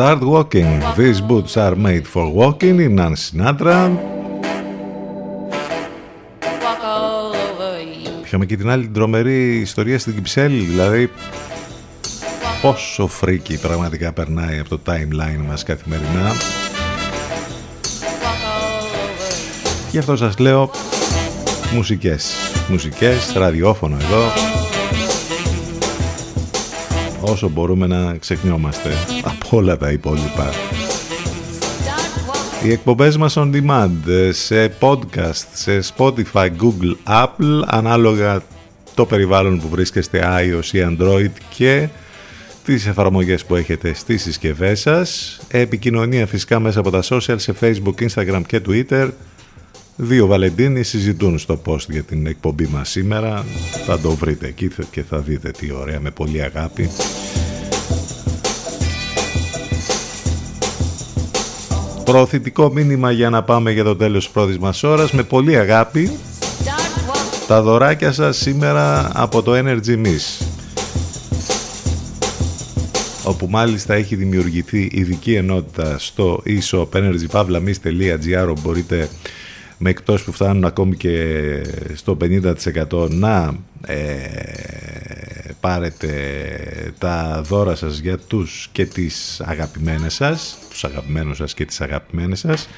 [0.03, 0.71] Start walking.
[0.97, 2.79] These boots are made for walking.
[2.79, 3.91] Η Nan Sinatra.
[8.23, 11.11] Είχαμε και την άλλη τρομερή ιστορία στην Κυψέλη, δηλαδή
[12.61, 16.31] πόσο φρίκι πραγματικά περνάει από το timeline μας καθημερινά.
[19.91, 20.71] Γι' αυτό σας λέω
[21.73, 22.33] μουσικές,
[22.69, 24.53] μουσικές, ραδιόφωνο εδώ
[27.33, 28.89] όσο μπορούμε να ξεχνιόμαστε
[29.23, 30.49] από όλα τα υπόλοιπα.
[32.63, 33.89] Οι εκπομπές μας on demand
[34.29, 38.41] σε podcast, σε Spotify, Google, Apple, ανάλογα
[38.93, 41.87] το περιβάλλον που βρίσκεστε iOS ή Android και
[42.65, 45.39] τις εφαρμογές που έχετε στις συσκευές σας.
[45.47, 49.09] Επικοινωνία φυσικά μέσα από τα social σε Facebook, Instagram και Twitter.
[49.95, 53.45] Δύο Βαλεντίνοι συζητούν στο post για την εκπομπή μας σήμερα.
[53.85, 56.89] Θα το βρείτε εκεί και θα δείτε τι ωραία με πολύ αγάπη.
[62.03, 65.11] Προωθητικό μήνυμα για να πάμε για το τέλος της πρώτης μας ώρας.
[65.11, 66.11] Με πολύ αγάπη
[67.47, 70.45] τα δωράκια σας σήμερα από το Energy Miss
[73.23, 79.09] όπου μάλιστα έχει δημιουργηθεί ειδική ενότητα στο e-shop energypavlamis.gr μπορείτε
[79.85, 81.35] με εκτός που φτάνουν ακόμη και
[81.93, 83.53] στο 50% να
[83.85, 83.95] ε,
[85.59, 86.09] πάρετε
[86.97, 92.39] τα δώρα σας για τους και τις αγαπημένες σας, τους αγαπημένους σας και τις αγαπημένες
[92.39, 92.69] σας.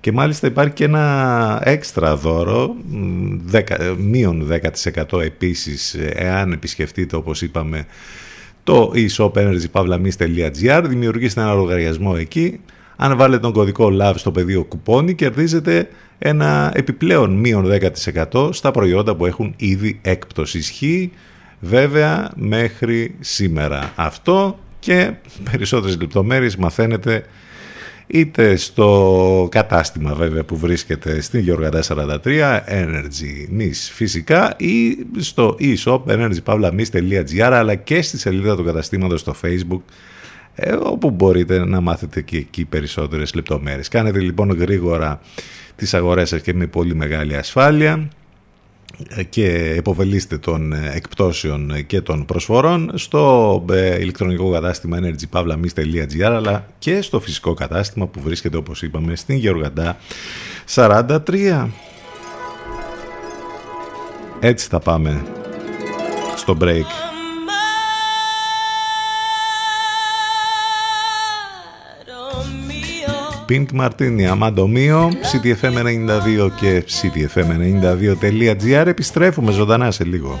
[0.00, 2.74] Και μάλιστα υπάρχει και ένα έξτρα δώρο,
[3.52, 4.48] 10, μείον
[5.12, 7.86] 10% επίσης εάν επισκεφτείτε όπως είπαμε
[8.64, 12.60] το e-shopenergypavlamis.gr δημιουργήστε ένα λογαριασμό εκεί
[12.96, 15.88] αν βάλετε τον κωδικό LOVE στο πεδίο κουπόνι κερδίζετε
[16.18, 17.66] ένα επιπλέον μείον
[18.32, 20.58] 10% στα προϊόντα που έχουν ήδη έκπτωση.
[20.58, 21.12] Ισχύ
[21.60, 23.92] βέβαια μέχρι σήμερα.
[23.94, 25.12] Αυτό και
[25.50, 27.24] περισσότερες λεπτομέρειες μαθαίνετε
[28.06, 32.16] είτε στο κατάστημα βέβαια που βρίσκεται στην Γεωργαντά 43
[32.68, 39.80] Energy Miss φυσικά ή στο e-shop energypavlamis.gr αλλά και στη σελίδα του καταστήματος στο facebook
[40.54, 43.88] ε, όπου μπορείτε να μάθετε και εκεί περισσότερες λεπτομέρειες.
[43.88, 45.20] Κάνετε λοιπόν γρήγορα
[45.76, 48.08] τις αγορές σας και με πολύ μεγάλη ασφάλεια
[49.28, 57.20] και επωφελήστε των εκπτώσεων και των προσφορών στο ε, ηλεκτρονικό κατάστημα energypavlamis.gr αλλά και στο
[57.20, 59.96] φυσικό κατάστημα που βρίσκεται όπως είπαμε στην Γεωργαντά
[60.74, 61.68] 43.
[64.40, 65.22] Έτσι θα πάμε
[66.36, 67.03] στο break.
[73.46, 78.86] Pink Martini, Amando Mio, CTFM92 και CTFM92.gr.
[78.86, 80.40] Επιστρέφουμε ζωντανά σε λίγο.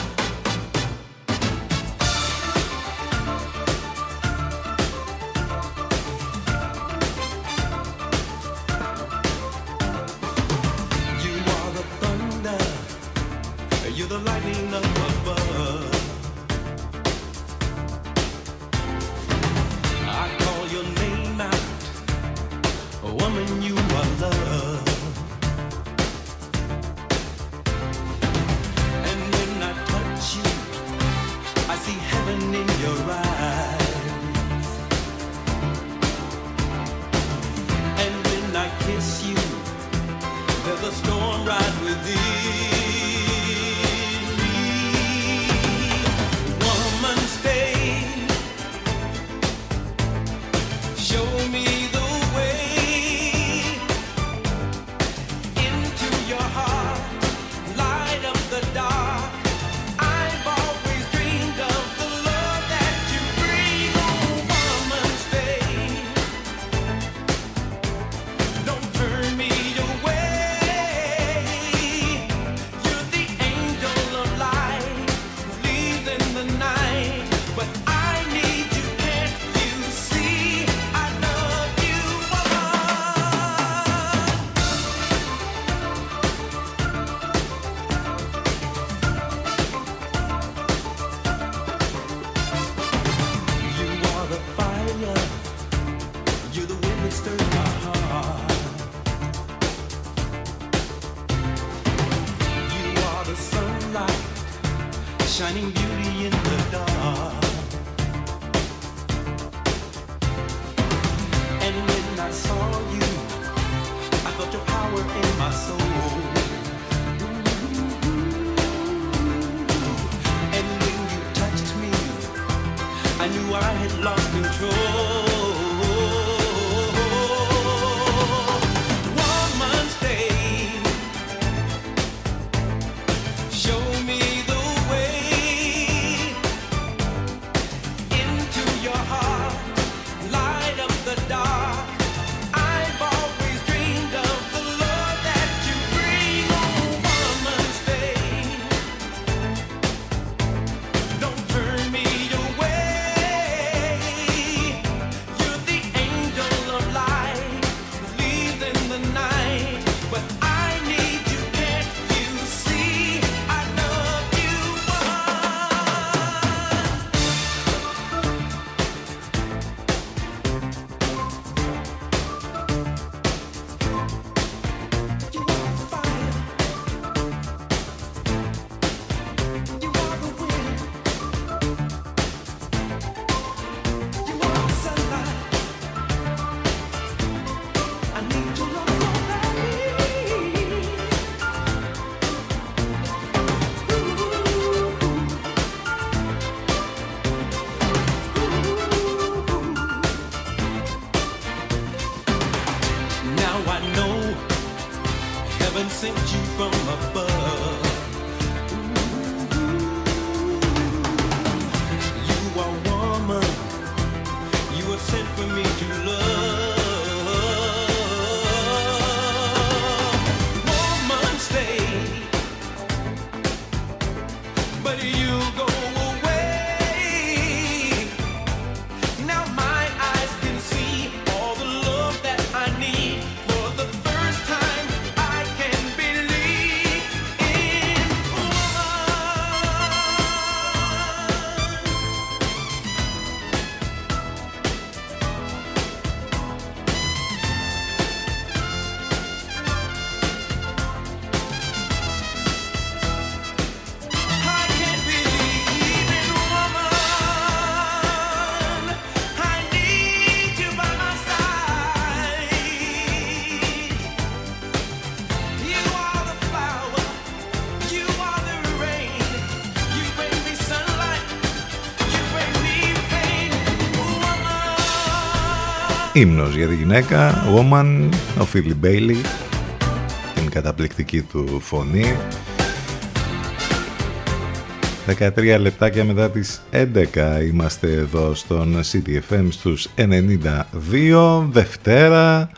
[276.13, 278.09] Ύμνος για τη γυναίκα, Woman,
[278.39, 279.21] ο Φίλι Μπέιλι,
[280.35, 282.15] την καταπληκτική του φωνή.
[285.19, 286.85] 13 λεπτάκια μετά τις 11
[287.47, 292.49] είμαστε εδώ στον CTFM στους 92 Δευτέρα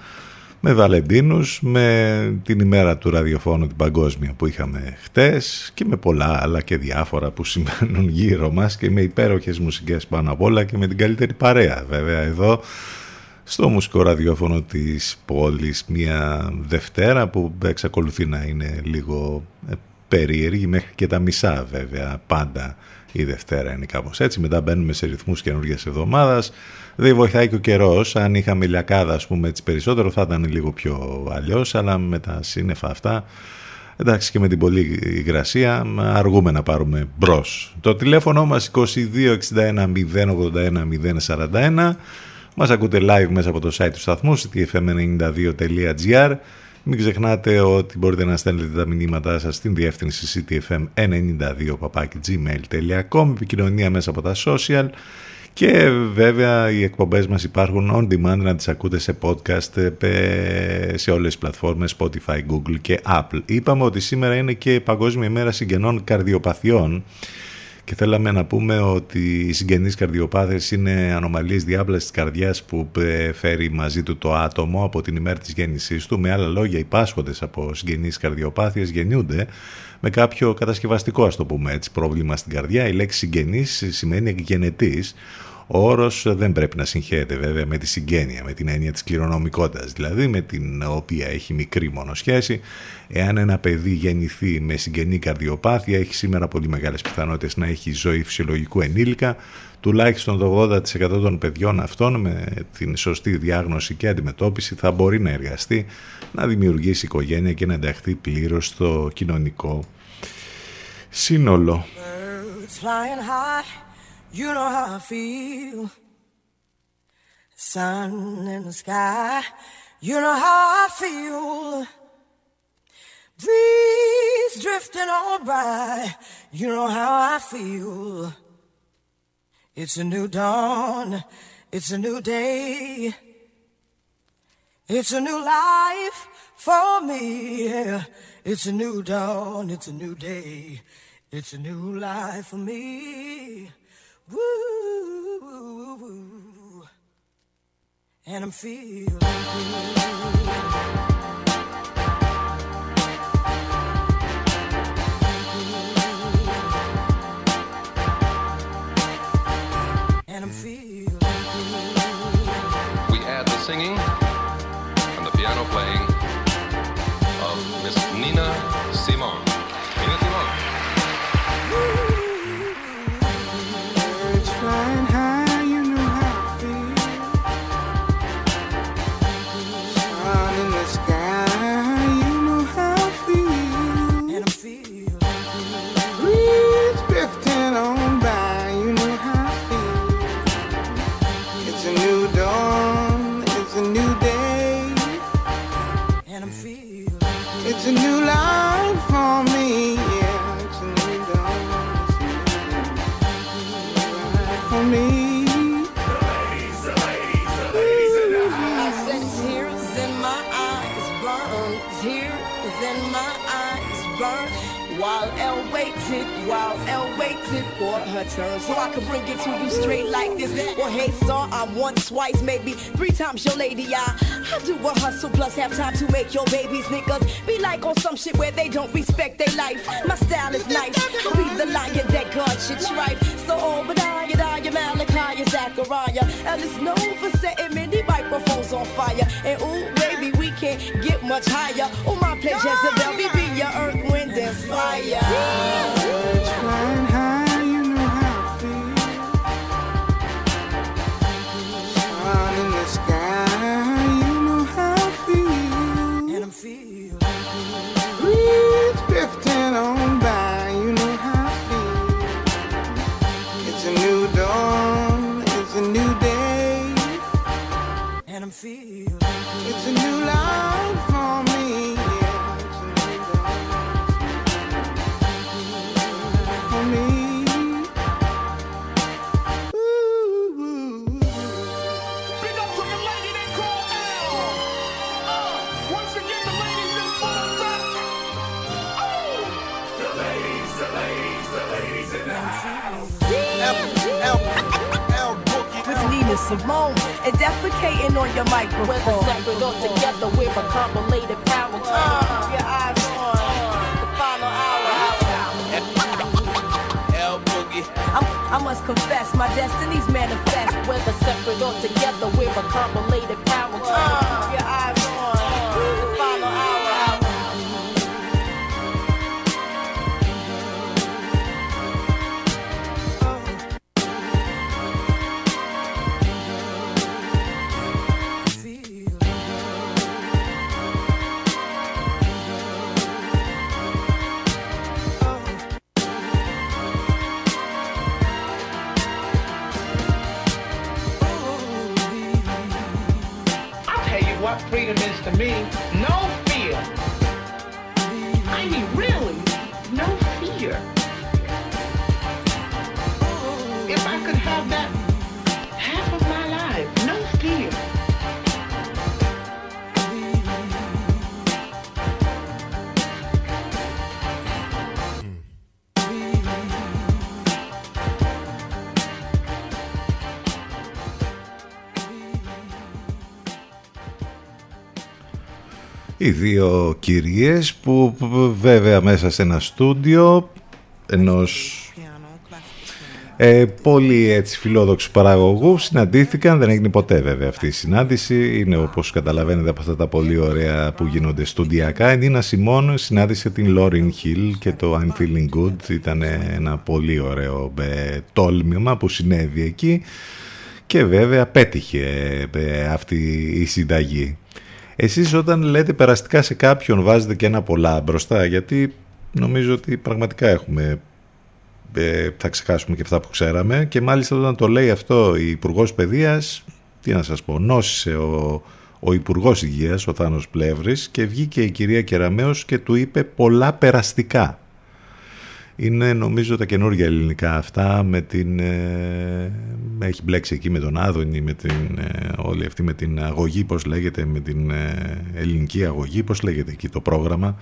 [0.59, 6.39] με Βαλεντίνους, με την ημέρα του ραδιοφώνου την παγκόσμια που είχαμε χτες και με πολλά
[6.43, 10.77] άλλα και διάφορα που σημαίνουν γύρω μας και με υπέροχες μουσικές πάνω απ' όλα και
[10.77, 12.61] με την καλύτερη παρέα βέβαια εδώ
[13.43, 19.73] στο μουσικό ραδιόφωνο της πόλης μια Δευτέρα που εξακολουθεί να είναι λίγο ε,
[20.07, 22.75] περίεργη μέχρι και τα μισά βέβαια πάντα
[23.11, 26.51] η Δευτέρα είναι κάπως έτσι μετά μπαίνουμε σε ρυθμούς καινούργιας εβδομάδας
[26.95, 28.15] δεν βοηθάει και ο καιρός.
[28.15, 31.75] Αν είχαμε ηλιακάδα, ας πούμε, έτσι περισσότερο, θα ήταν λίγο πιο αλλιώς.
[31.75, 33.25] Αλλά με τα σύννεφα αυτά,
[33.97, 37.75] εντάξει και με την πολλή υγρασία, αργούμε να πάρουμε μπρος.
[37.81, 40.87] Το τηλέφωνο μας 2261 081
[41.27, 41.95] 041.
[42.55, 46.35] Μας ακούτε live μέσα από το site του σταθμού ctfm92.gr
[46.83, 54.21] Μην ξεχνάτε ότι μπορείτε να στέλνετε τα μηνύματά σας στην διεύθυνση ctfm92.gmail.com Επικοινωνία μέσα από
[54.21, 54.85] τα social.
[55.53, 59.91] Και βέβαια οι εκπομπές μας υπάρχουν on demand να τις ακούτε σε podcast
[60.95, 63.41] σε όλες τις πλατφόρμες Spotify, Google και Apple.
[63.45, 67.03] Είπαμε ότι σήμερα είναι και Παγκόσμια ημέρα συγγενών καρδιοπαθειών
[67.85, 72.91] και θέλαμε να πούμε ότι οι συγγενείς καρδιοπάθειες είναι ανομαλίες διάπλασης της καρδιάς που
[73.33, 76.19] φέρει μαζί του το άτομο από την ημέρα της γέννησής του.
[76.19, 79.47] Με άλλα λόγια, οι πάσχοντες από συγγενείς καρδιοπάθειες γεννιούνται
[79.99, 82.87] με κάποιο κατασκευαστικό, ας το πούμε έτσι, πρόβλημα στην καρδιά.
[82.87, 85.15] Η λέξη συγγενής σημαίνει εκγενετής,
[85.67, 89.91] ο όρος δεν πρέπει να συγχαίρεται βέβαια με τη συγγένεια, με την έννοια της κληρονομικότητας,
[89.91, 92.61] δηλαδή με την οποία έχει μικρή μόνο σχέση.
[93.07, 98.23] Εάν ένα παιδί γεννηθεί με συγγενή καρδιοπάθεια, έχει σήμερα πολύ μεγάλες πιθανότητες να έχει ζωή
[98.23, 99.35] φυσιολογικού ενήλικα.
[99.79, 100.81] Τουλάχιστον το 80%
[101.21, 102.45] των παιδιών αυτών με
[102.77, 105.85] την σωστή διάγνωση και αντιμετώπιση θα μπορεί να εργαστεί,
[106.31, 109.83] να δημιουργήσει οικογένεια και να ενταχθεί πλήρως στο κοινωνικό
[111.09, 111.85] σύνολο.
[114.33, 115.91] You know how I feel.
[117.55, 119.43] Sun in the sky.
[119.99, 121.85] You know how I feel.
[123.37, 126.15] Breeze drifting on by.
[126.51, 128.33] You know how I feel.
[129.75, 131.23] It's a new dawn.
[131.71, 133.13] It's a new day.
[134.87, 138.01] It's a new life for me.
[138.43, 139.69] It's a new dawn.
[139.69, 140.81] It's a new day.
[141.31, 143.69] It's a new life for me.
[144.31, 145.43] Woo,
[148.25, 151.12] and I'm feeling good.
[218.29, 218.59] Turn.
[218.59, 220.51] So I can bring it to you straight like this.
[220.77, 223.93] Well, hey, star, I'm once, twice, maybe three times your lady.
[223.95, 224.15] I,
[224.53, 227.95] I do a hustle plus have time to make your babies niggas be like on
[227.97, 229.85] some shit where they don't respect their life.
[230.07, 230.97] My style is nice.
[231.25, 233.17] I'll be the lion that God should tripe.
[233.45, 236.25] So oh, Obadiah, Daya, Malachi, Zachariah.
[236.45, 239.27] And it's known for setting many microphones on fire.
[239.45, 241.89] And ooh, baby, we can't get much higher.
[242.05, 243.32] Oh, my pleasure, Jezebel, be
[296.53, 296.93] Nina Simone
[297.25, 298.87] and defecating on your microphone.
[298.87, 300.93] Whether separate or together, we're a compiled
[301.45, 301.81] power.
[301.83, 303.33] Uh, your eyes on
[303.99, 304.93] the final hour.
[307.15, 307.85] L Boogie.
[308.13, 310.87] I'm, I must confess, my destiny's manifest.
[310.87, 313.02] Whether separate or together, we're a compiled
[376.25, 380.49] Οι δύο κυρίες που που βέβαια μέσα σε ένα στούντιο
[381.09, 381.77] ενός
[383.37, 388.59] ε, πολύ έτσι φιλόδοξου παραγωγού συναντήθηκαν, δεν έγινε ποτέ βέβαια αυτή η συνάντηση.
[388.59, 393.49] Είναι όπως καταλαβαίνετε από αυτά τα πολύ ωραία που γίνονται στουντιακά η Νίνα Σιμών συνάντησε
[393.49, 396.21] την Λόριν Χιλ και το I'm Feeling Good ήταν
[396.55, 400.01] ένα πολύ ωραίο ε, τόλμημα που συνέβη εκεί.
[400.85, 402.05] Και βέβαια πέτυχε
[402.51, 403.15] ε, αυτή
[403.55, 404.37] η συνταγή
[404.95, 408.93] εσείς όταν λέτε περαστικά σε κάποιον βάζετε και ένα πολλά μπροστά γιατί
[409.31, 410.99] νομίζω ότι πραγματικά έχουμε
[411.93, 415.93] ε, θα ξεχάσουμε και αυτά που ξέραμε και μάλιστα όταν το λέει αυτό η Υπουργός
[415.93, 416.63] Παιδείας
[417.03, 418.63] τι να σας πω, νόσησε ο,
[418.99, 423.73] ο Υπουργός Υγείας, ο Θάνος Πλεύρης και βγήκε η κυρία Κεραμέως και του είπε πολλά
[423.73, 424.59] περαστικά.
[425.75, 428.59] Είναι νομίζω τα καινούργια ελληνικά αυτά με την...
[428.59, 429.51] Ε,
[429.99, 433.85] έχει μπλέξει εκεί με τον Άδωνη, με την, ε, όλη αυτή με την αγωγή, πώς
[433.85, 437.57] λέγεται, με την ε, ελληνική αγωγή, πώς λέγεται εκεί το πρόγραμμα.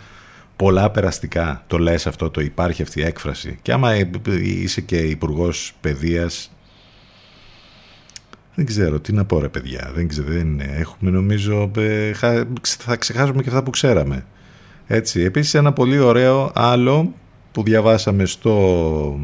[0.55, 1.63] Πολλά περαστικά.
[1.67, 3.57] Το λες αυτό, το υπάρχει αυτή η έκφραση.
[3.61, 4.09] Και άμα ε,
[4.41, 6.51] είσαι και υπουργός παιδείας,
[8.55, 9.91] δεν ξέρω τι να πω ρε παιδιά.
[9.95, 10.73] Δεν ξέρω, δεν είναι.
[10.77, 14.25] Έχουμε νομίζω, ε, χα- θα ξεχάσουμε και αυτά που ξέραμε.
[14.87, 15.21] Έτσι.
[15.21, 17.13] Επίσης ένα πολύ ωραίο άλλο
[17.51, 19.19] που διαβάσαμε στο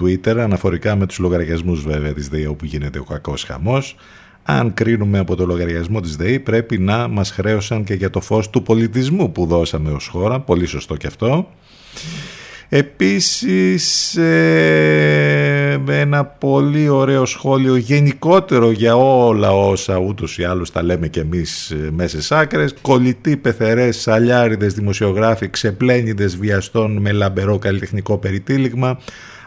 [0.00, 3.96] Twitter αναφορικά με τους λογαριασμούς βέβαια της ΔΕΗ όπου γίνεται ο κακός χαμός.
[4.42, 8.50] Αν κρίνουμε από το λογαριασμό της ΔΕΗ πρέπει να μας χρέωσαν και για το φως
[8.50, 10.40] του πολιτισμού που δώσαμε ως χώρα.
[10.40, 11.48] Πολύ σωστό και αυτό.
[12.72, 21.08] Επίσης ε, ένα πολύ ωραίο σχόλιο γενικότερο για όλα όσα ούτως ή άλλως τα λέμε
[21.08, 28.18] και εμείς ε, μέσα στις άκρες κολλητοί, πεθερές, σαλιάριδες, δημοσιογράφοι, ξεπλένιδες βιαστών με λαμπερό καλλιτεχνικό
[28.18, 28.98] περιτύλιγμα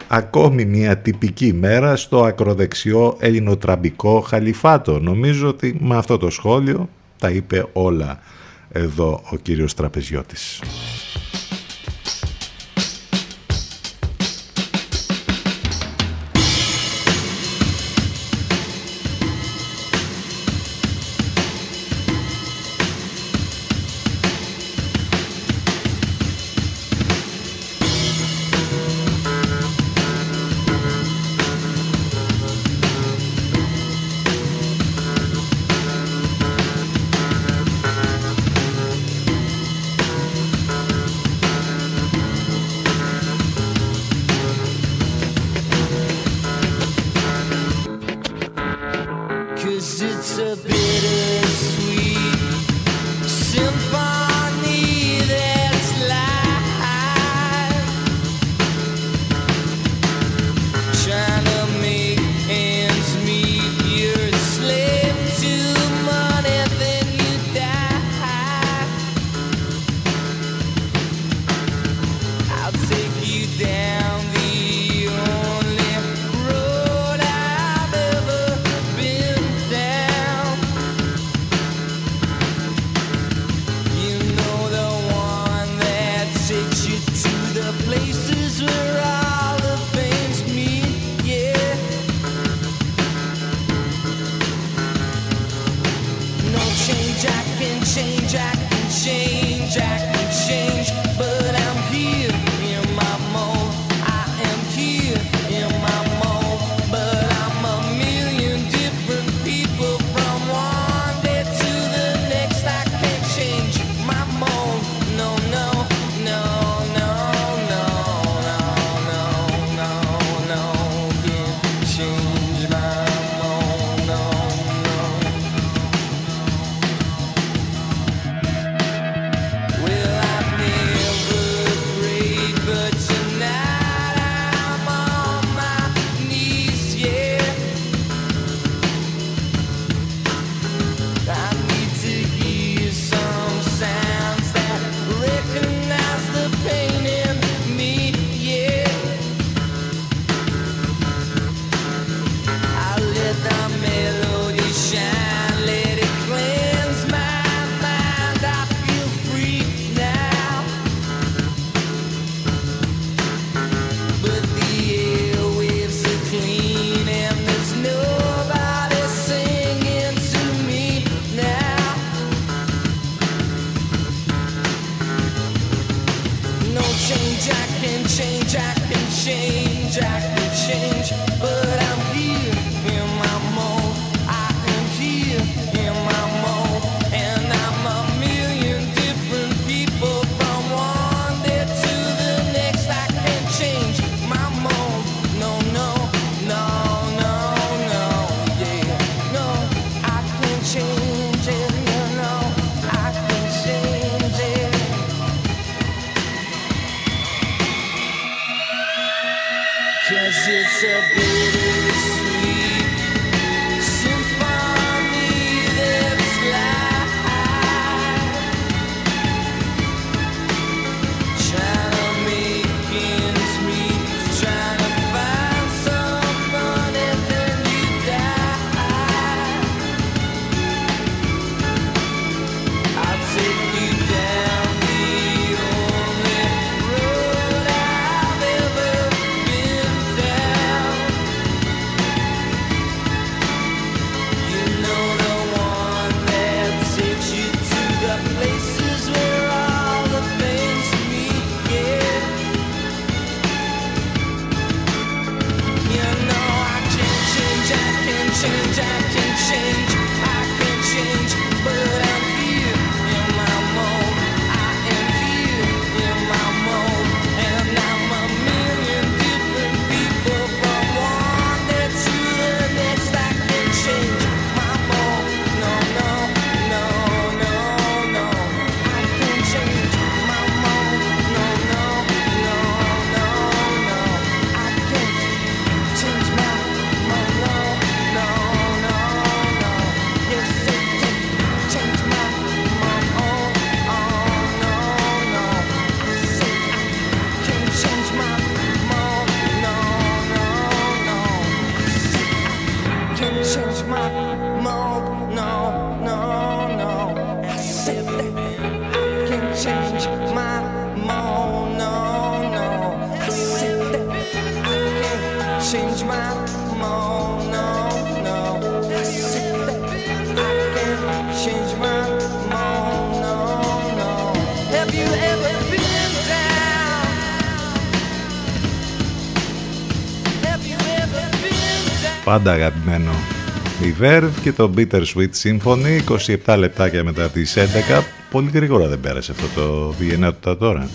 [0.08, 4.98] ακόμη μια τυπική μέρα στο ακροδεξιό ελληνοτραμπικό χαλιφάτο.
[5.00, 6.88] Νομίζω ότι με αυτό το σχόλιο
[7.18, 8.18] τα είπε όλα
[8.72, 10.60] εδώ ο κύριος Τραπεζιώτης.
[332.34, 333.10] Πάντα αγαπημένο
[333.82, 337.56] η Verve και το Bittersweet Symphony 27 λεπτάκια μετά τις
[337.98, 340.88] 11 πολύ γρήγορα δεν πέρασε αυτό το βιενότητα τώρα.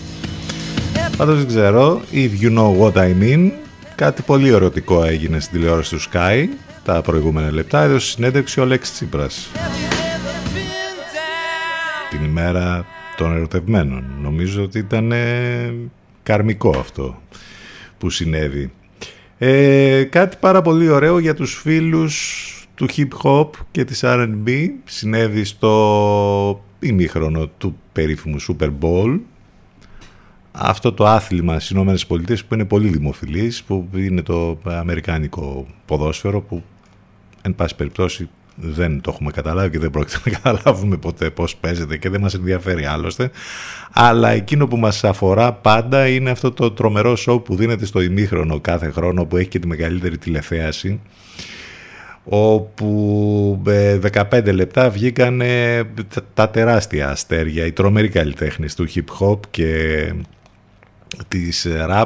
[1.16, 3.50] Πάντως δεν ξέρω If you know what I mean
[3.94, 6.46] κάτι πολύ ερωτικό έγινε στην τηλεόραση του Sky
[6.84, 9.48] τα προηγούμενα λεπτά έδωσε συνέντευξη ο Λέξ Τσίπρας.
[12.10, 12.86] Την ημέρα
[13.16, 14.04] των ερωτευμένων.
[14.22, 15.12] Νομίζω ότι ήταν
[16.22, 17.22] καρμικό αυτό
[17.98, 18.72] που συνέβη
[19.42, 25.44] ε, κάτι πάρα πολύ ωραίο για τους φίλους του hip hop και της R&B συνέβη
[25.44, 29.18] στο ημίχρονο του περίφημου Super Bowl.
[30.52, 36.40] Αυτό το άθλημα στις Ηνωμένες Πολιτείες που είναι πολύ δημοφιλής που είναι το αμερικάνικο ποδόσφαιρο
[36.40, 36.62] που
[37.42, 38.28] εν πάση περιπτώσει
[38.60, 42.34] δεν το έχουμε καταλάβει και δεν πρόκειται να καταλάβουμε ποτέ πώς παίζεται και δεν μας
[42.34, 43.30] ενδιαφέρει άλλωστε.
[43.92, 48.60] Αλλά εκείνο που μας αφορά πάντα είναι αυτό το τρομερό σοου που δίνεται στο ημίχρονο
[48.60, 51.00] κάθε χρόνο που έχει και τη μεγαλύτερη τηλεθέαση
[52.24, 53.62] όπου
[54.12, 55.42] 15 ε, λεπτά βγήκαν
[56.34, 60.12] τα τεράστια αστέρια, οι τρομεροί καλλιτέχνες του hip hop και
[61.28, 62.04] της rap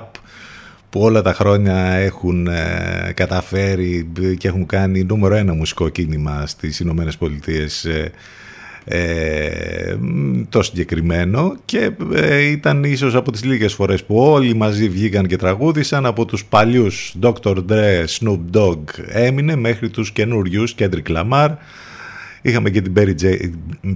[0.94, 4.08] που όλα τα χρόνια έχουν ε, καταφέρει
[4.38, 8.10] και έχουν κάνει νούμερο ένα μουσικό κίνημα στις Ηνωμένες Πολιτείες ε,
[8.84, 9.96] ε,
[10.48, 15.36] το συγκεκριμένο και ε, ήταν ίσως από τις λίγες φορές που όλοι μαζί βγήκαν και
[15.36, 17.56] τραγούδισαν από τους παλιούς Dr.
[17.68, 21.48] Dre, Snoop Dogg έμεινε μέχρι τους καινούριους Kendrick Lamar
[22.46, 23.50] Είχαμε και την, Mary J,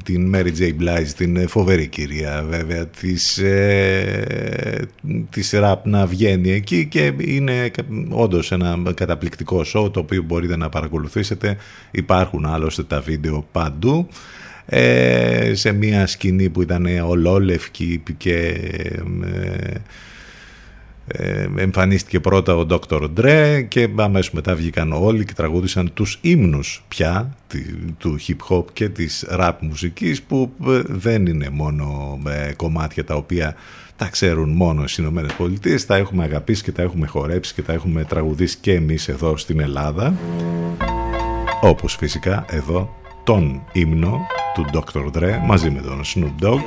[0.04, 0.74] την Mary J.
[0.80, 4.88] Blige, την ε, φοβερή κυρία βέβαια της, ε,
[5.30, 7.70] της ραπ να βγαίνει εκεί και είναι
[8.08, 11.56] όντως ένα καταπληκτικό show το οποίο μπορείτε να παρακολουθήσετε.
[11.90, 14.08] Υπάρχουν άλλωστε τα βίντεο παντού.
[14.66, 18.36] Ε, σε μια σκηνή που ήταν ολόλευκη και
[19.24, 19.72] ε,
[21.12, 23.08] ε, εμφανίστηκε πρώτα ο Dr.
[23.16, 27.36] Dre και αμέσως μετά βγήκαν όλοι και τραγούδησαν τους ύμνους πια
[27.98, 33.14] του hip hop και της rap μουσικής που ε, δεν είναι μόνο ε, κομμάτια τα
[33.14, 33.54] οποία
[33.96, 37.72] τα ξέρουν μόνο στις Ηνωμένες Πολιτείες, τα έχουμε αγαπήσει και τα έχουμε χορέψει και τα
[37.72, 40.14] έχουμε τραγουδήσει και εμείς εδώ στην Ελλάδα
[41.60, 45.18] όπως φυσικά εδώ τον ύμνο του Dr.
[45.18, 46.60] Dre μαζί με τον Snoop Dogg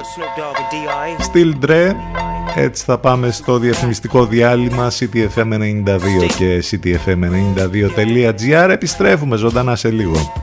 [1.34, 1.92] Still Dre
[2.56, 6.00] έτσι θα πάμε στο διαφημιστικό διάλειμμα CTFM92
[6.38, 8.70] και CTFM92.gr.
[8.70, 10.34] Επιστρέφουμε ζωντανά σε λίγο.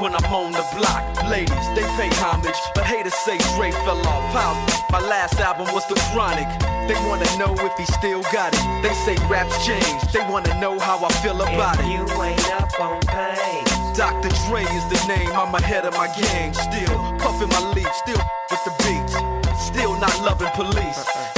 [0.00, 1.02] When I'm on the block.
[1.28, 4.24] Ladies, they pay homage, but haters say Dre fell off.
[4.32, 4.54] How?
[4.90, 6.48] My last album was The Chronic.
[6.88, 8.82] They wanna know if he still got it.
[8.82, 10.00] They say raps change.
[10.12, 11.90] They wanna know how I feel about If it.
[11.92, 13.96] you ain't up on pace.
[13.96, 14.30] Dr.
[14.46, 15.30] Dre is the name.
[15.32, 16.54] I'm ahead of my gang.
[16.54, 17.90] Still puffing my leaf.
[17.94, 19.14] Still with the beats.
[19.60, 21.37] Still not loving police.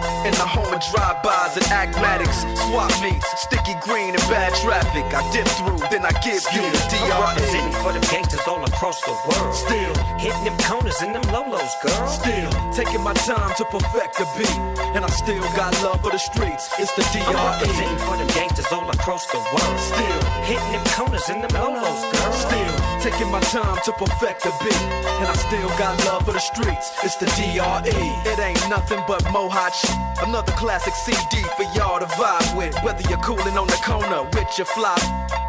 [0.21, 5.01] In the home of drive-bys and acmatics, swap meets, sticky green and bad traffic.
[5.09, 7.25] I dip through, then I give you the I'm DRE.
[7.25, 9.55] representing for them gangsters all across the world.
[9.55, 12.05] Still hitting them corners and them lolos, girl.
[12.05, 14.57] Still taking my time to perfect the beat,
[14.93, 16.69] and I still got love for the streets.
[16.77, 19.79] It's the I'm representing for them gangsters all across the world.
[19.81, 22.33] Still hitting them corners and them lolos, girl.
[22.37, 24.85] Still taking my time to perfect the beat,
[25.17, 26.93] and I still got love for the streets.
[27.01, 27.89] It's the DRE.
[28.29, 30.10] It ain't nothing but mohawk shit.
[30.19, 32.75] Another classic CD for y'all to vibe with.
[32.83, 34.95] Whether you're cooling on the corner with your fly,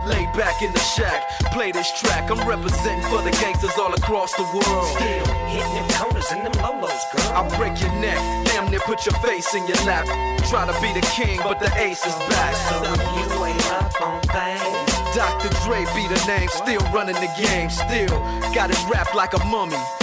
[0.07, 2.31] lay back in the shack, play this track.
[2.31, 4.87] I'm representing for the gangsters all across the world.
[4.97, 7.33] Still hitting them corners and them lolos, girl.
[7.35, 10.07] I'll break your neck, damn near put your face in your lap.
[10.49, 12.55] Try to be the king, but the ace is back.
[12.69, 14.93] So you ain't up on things.
[15.15, 15.51] Dr.
[15.65, 18.19] Dre be the name, still running the game, still
[18.55, 19.77] got it wrapped like a mummy.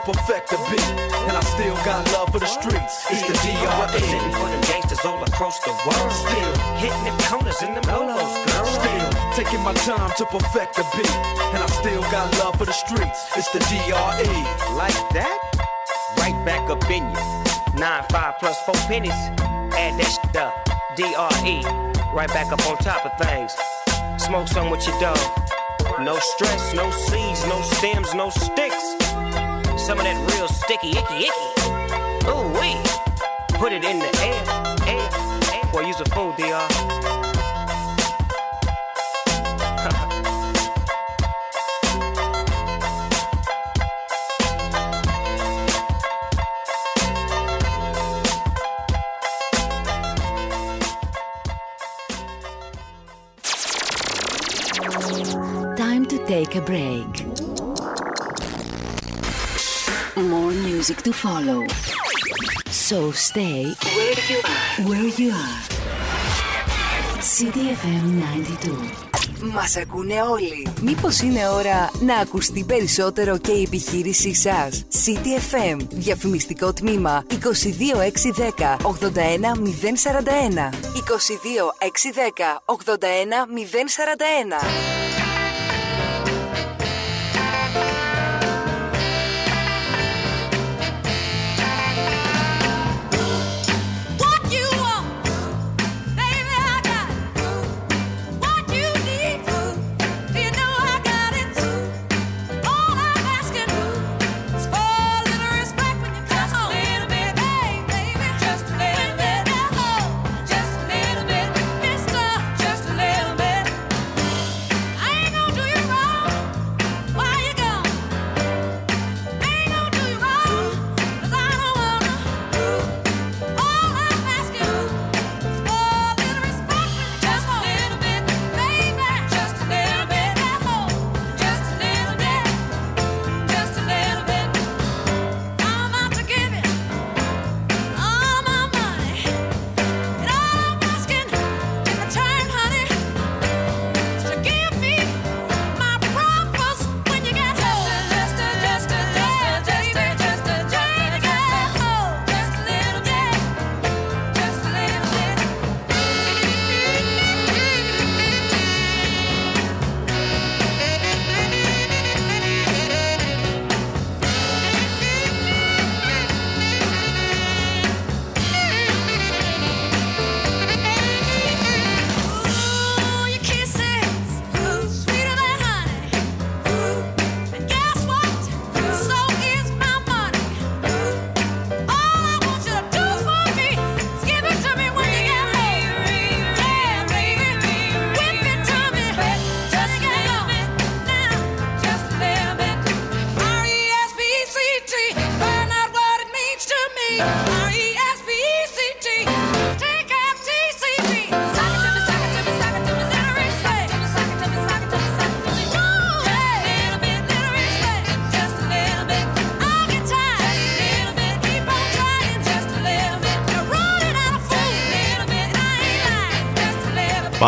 [0.00, 0.90] perfect the beat,
[1.28, 3.06] and I still got love for the streets.
[3.10, 4.40] It's the I'm representing DRE.
[4.40, 6.12] for them gangsters all across the world.
[6.12, 8.66] Still hitting them corners and them lolos, girl.
[8.66, 11.14] Still taking my time to perfect the beat,
[11.54, 13.20] and I still got love for the streets.
[13.36, 14.32] It's the DRE.
[14.76, 15.38] Like that?
[16.18, 17.80] Right back up in you.
[17.80, 19.20] Nine, five plus four pennies.
[19.76, 20.54] Add that shit up.
[20.96, 21.62] DRE.
[22.14, 23.52] Right back up on top of things.
[24.22, 25.18] Smoke some with your dog.
[26.00, 29.09] No stress, no seeds, no stems, no sticks.
[29.80, 32.28] Some of that real sticky, icky, icky.
[32.28, 32.76] Ooh, wee.
[33.58, 34.44] Put it in the air,
[34.86, 35.08] air,
[35.52, 35.72] air.
[35.72, 36.68] Boy, use a fool, DR.
[55.76, 57.19] Time to take a break.
[60.20, 61.66] More music to follow.
[62.70, 64.88] So stay where you are.
[64.88, 65.60] Where you are.
[67.34, 68.06] CDFM
[69.42, 69.52] 92.
[69.52, 70.68] Μας ακούνε όλοι.
[70.80, 75.76] Μήπως είναι ώρα να ακουστεί περισσότερο και η επιχείρησή σας; CTFM.
[75.90, 80.70] Διαφημιστικό τμήμα 22610 81041.
[80.94, 85.09] 22610 81041.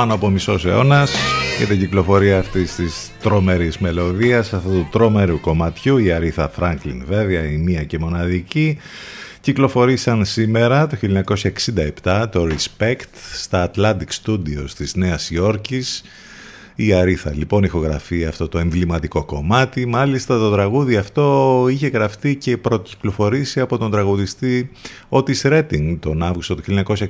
[0.02, 1.12] Πάνω από μισός αιώνας
[1.58, 7.50] και την κυκλοφορία αυτής της τρόμερης μελωδίας αυτού του τρόμερου κομματιού η Αρίθα Φράγκλιν βέβαια
[7.50, 8.78] η μία και μοναδική
[9.40, 10.96] κυκλοφορήσαν σήμερα το
[12.04, 16.02] 1967 το Respect στα Atlantic Studios της Νέας Υόρκης
[16.74, 19.86] η Αρίθα λοιπόν ηχογραφεί αυτό το εμβληματικό κομμάτι.
[19.86, 24.70] Μάλιστα το τραγούδι αυτό είχε γραφτεί και πρωτοκυκλοφορήσει από τον τραγουδιστή
[25.08, 26.62] Otis Redding τον Αύγουστο του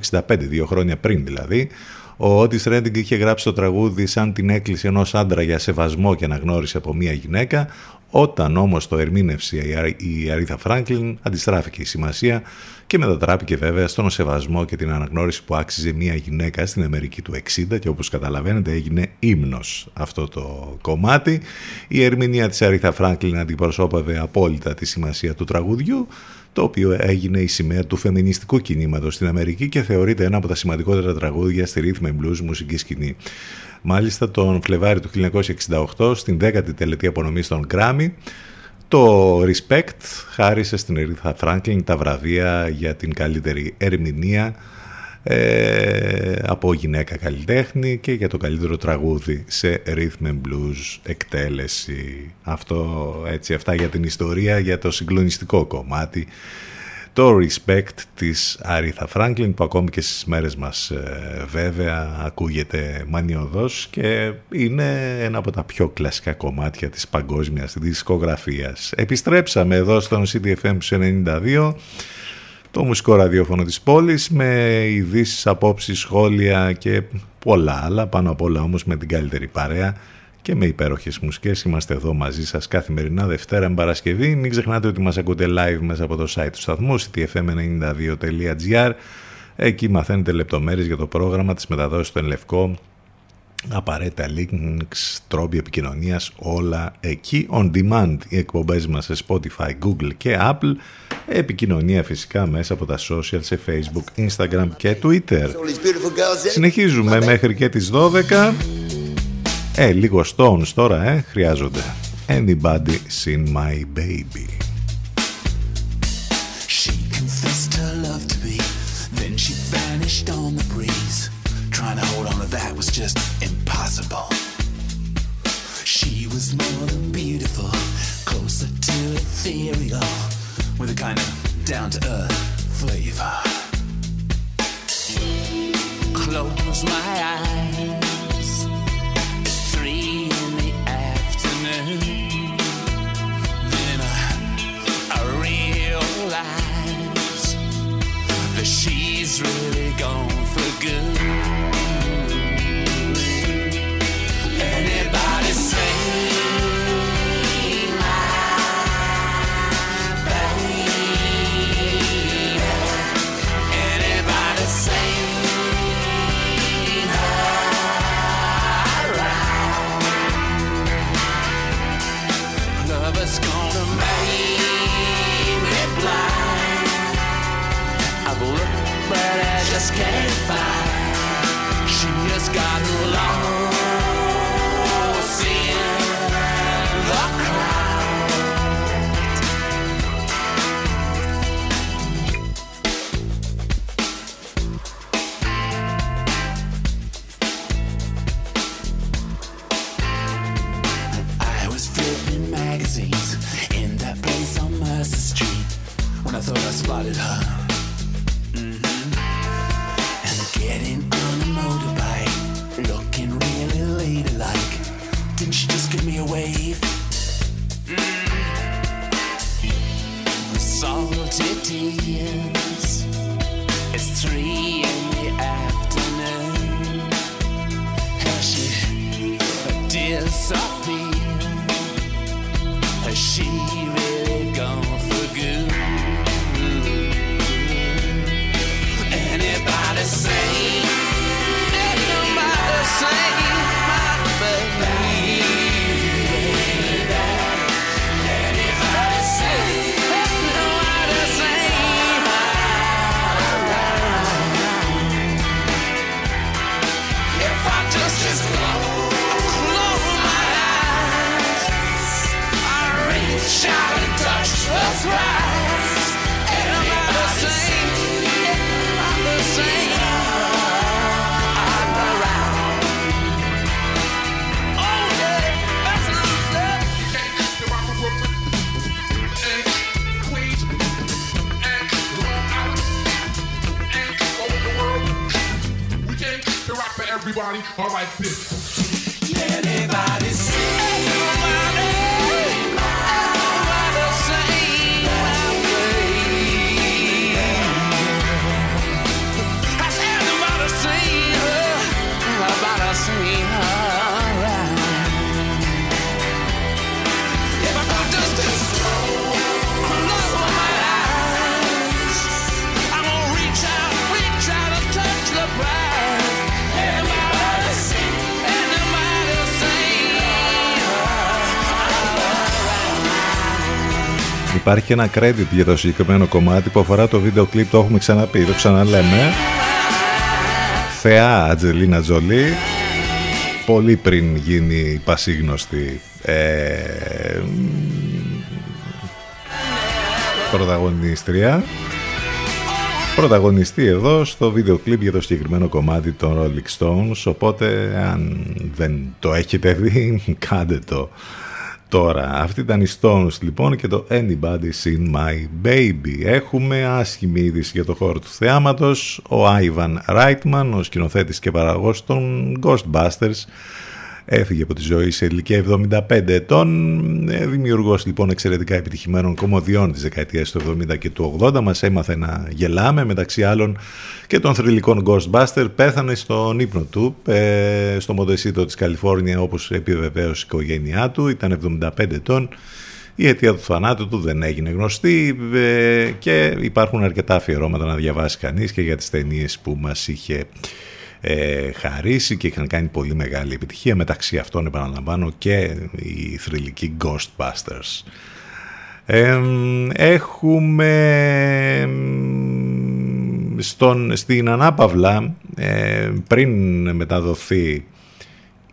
[0.09, 1.69] 1965, δύο χρόνια πριν δηλαδή.
[2.17, 6.25] Ο Otis Redding είχε γράψει το τραγούδι σαν την έκκληση ενός άντρα για σεβασμό και
[6.25, 7.67] αναγνώριση από μια γυναίκα.
[8.09, 9.57] Όταν όμως το ερμήνευσε
[9.97, 12.41] η Αρίθα Φράγκλιν αντιστράφηκε η σημασία
[12.87, 17.33] και μετατράπηκε βέβαια στον σεβασμό και την αναγνώριση που άξιζε μια γυναίκα στην Αμερική του
[17.71, 21.41] 60 και όπως καταλαβαίνετε έγινε ύμνος αυτό το κομμάτι.
[21.87, 26.07] Η ερμηνεία της Αρίθα Φράγκλιν αντιπροσώπευε απόλυτα τη σημασία του τραγουδιού
[26.53, 30.55] το οποίο έγινε η σημαία του φεμινιστικού κινήματος στην Αμερική και θεωρείται ένα από τα
[30.55, 33.15] σημαντικότερα τραγούδια στη rhythm and blues μουσική σκηνή.
[33.81, 35.09] Μάλιστα τον Φλεβάρι του
[35.97, 38.07] 1968 στην 10η τελετή απονομή των Grammy
[38.87, 40.01] το Respect
[40.31, 44.55] χάρισε στην Ερίθα Φράγκλιν τα βραβεία για την καλύτερη ερμηνεία
[45.23, 52.33] ε, από γυναίκα καλλιτέχνη και για το καλύτερο τραγούδι σε rhythm and blues εκτέλεση.
[52.43, 56.27] Αυτό έτσι, αυτά για την ιστορία, για το συγκλονιστικό κομμάτι
[57.13, 63.87] το respect της Άριθα Φράγκλιν που ακόμη και στις μέρες μας ε, βέβαια ακούγεται μανιωδώς
[63.89, 68.91] και είναι ένα από τα πιο κλασικά κομμάτια της παγκόσμιας δισκογραφίας.
[68.95, 71.73] Επιστρέψαμε εδώ στον CDFM 92
[72.73, 77.03] το μουσικό ραδιόφωνο της πόλης με ειδήσεις, απόψεις, σχόλια και
[77.39, 79.95] πολλά άλλα πάνω απ' όλα όμως με την καλύτερη παρέα
[80.41, 81.61] και με υπέροχες μουσικές.
[81.61, 84.35] Είμαστε εδώ μαζί σας καθημερινά Δευτέρα με Παρασκευή.
[84.35, 88.91] Μην ξεχνάτε ότι μας ακούτε live μέσα από το site του σταθμού ctfm92.gr
[89.55, 92.75] Εκεί μαθαίνετε λεπτομέρειες για το πρόγραμμα της μεταδόσης στο Ενλευκό
[93.69, 98.17] απαραίτητα links, τρόποι επικοινωνίας, όλα εκεί on demand.
[98.29, 100.73] Οι εκπομπές μας σε Spotify, Google και Apple.
[101.27, 105.49] Επικοινωνία φυσικά μέσα από τα social σε Facebook, Instagram και Twitter.
[106.49, 108.53] Συνεχίζουμε μέχρι και τις 12.
[109.75, 111.83] Ε, λίγο Stones τώρα, ε, χρειάζονται.
[112.27, 114.47] Anybody seen my baby.
[116.67, 118.57] She confessed her love to me,
[119.19, 121.19] then she vanished on the breeze.
[121.77, 123.17] Trying to hold on to that was just
[123.49, 124.27] impossible.
[125.95, 127.71] She was more than beautiful,
[128.29, 130.07] closer to ethereal,
[130.83, 132.31] with a kind of down to earth
[132.77, 133.39] flavor.
[136.13, 138.65] Close my eyes.
[139.41, 142.57] It's three in the afternoon.
[143.71, 144.35] Then I,
[145.11, 146.35] I realize
[148.55, 151.42] that she's really gone for good.
[179.95, 180.32] Can't
[324.63, 327.97] Υπάρχει και ένα credit για το συγκεκριμένο κομμάτι που αφορά το βίντεο κλιπ, το έχουμε
[327.97, 329.33] ξαναπεί, το ξαναλέμε.
[331.01, 332.53] Θεά Ατζελίνα Τζολί,
[333.65, 337.41] πολύ πριν γίνει πασίγνωστη ε,
[340.51, 341.63] πρωταγωνίστρια.
[343.15, 348.45] Πρωταγωνιστή εδώ στο βίντεο κλιπ για το συγκεκριμένο κομμάτι των Rolling Stones οπότε αν
[348.75, 351.09] δεν το έχετε δει κάντε το
[351.93, 352.29] τώρα.
[352.33, 356.23] Αυτή ήταν η Stones λοιπόν και το Anybody's in My Baby.
[356.23, 359.21] Έχουμε άσχημη είδηση για το χώρο του θεάματος.
[359.29, 363.45] Ο Ivan Reitman, ο σκηνοθέτης και παραγωγός των Ghostbusters,
[364.25, 365.63] έφυγε από τη ζωή σε ηλικία
[366.09, 367.29] 75 ετών.
[367.29, 372.15] Ε, δημιουργός λοιπόν εξαιρετικά επιτυχημένων κομμωδιών της δεκαετίας του 70 και του 80 μας έμαθε
[372.15, 373.77] να γελάμε μεταξύ άλλων
[374.27, 375.67] και των θρηλυκών Ghostbuster.
[375.75, 381.27] Πέθανε στον ύπνο του ε, στο Μοντεσίτο της Καλιφόρνια όπως επιβεβαίωσε η οικογένειά του.
[381.27, 382.49] Ήταν 75 ετών.
[383.15, 388.37] Η αιτία του θανάτου του δεν έγινε γνωστή ε, και υπάρχουν αρκετά αφιερώματα να διαβάσει
[388.37, 390.43] κανείς και για τις ταινίες που μας είχε
[391.25, 398.11] ε, χαρίσει και είχαν κάνει πολύ μεγάλη επιτυχία μεταξύ αυτών επαναλαμβάνω και οι θρηλυκοί Ghostbusters.
[399.05, 399.39] Ε,
[399.93, 400.89] έχουμε
[403.57, 407.85] στον, στην Ανάπαυλα ε, πριν μεταδοθεί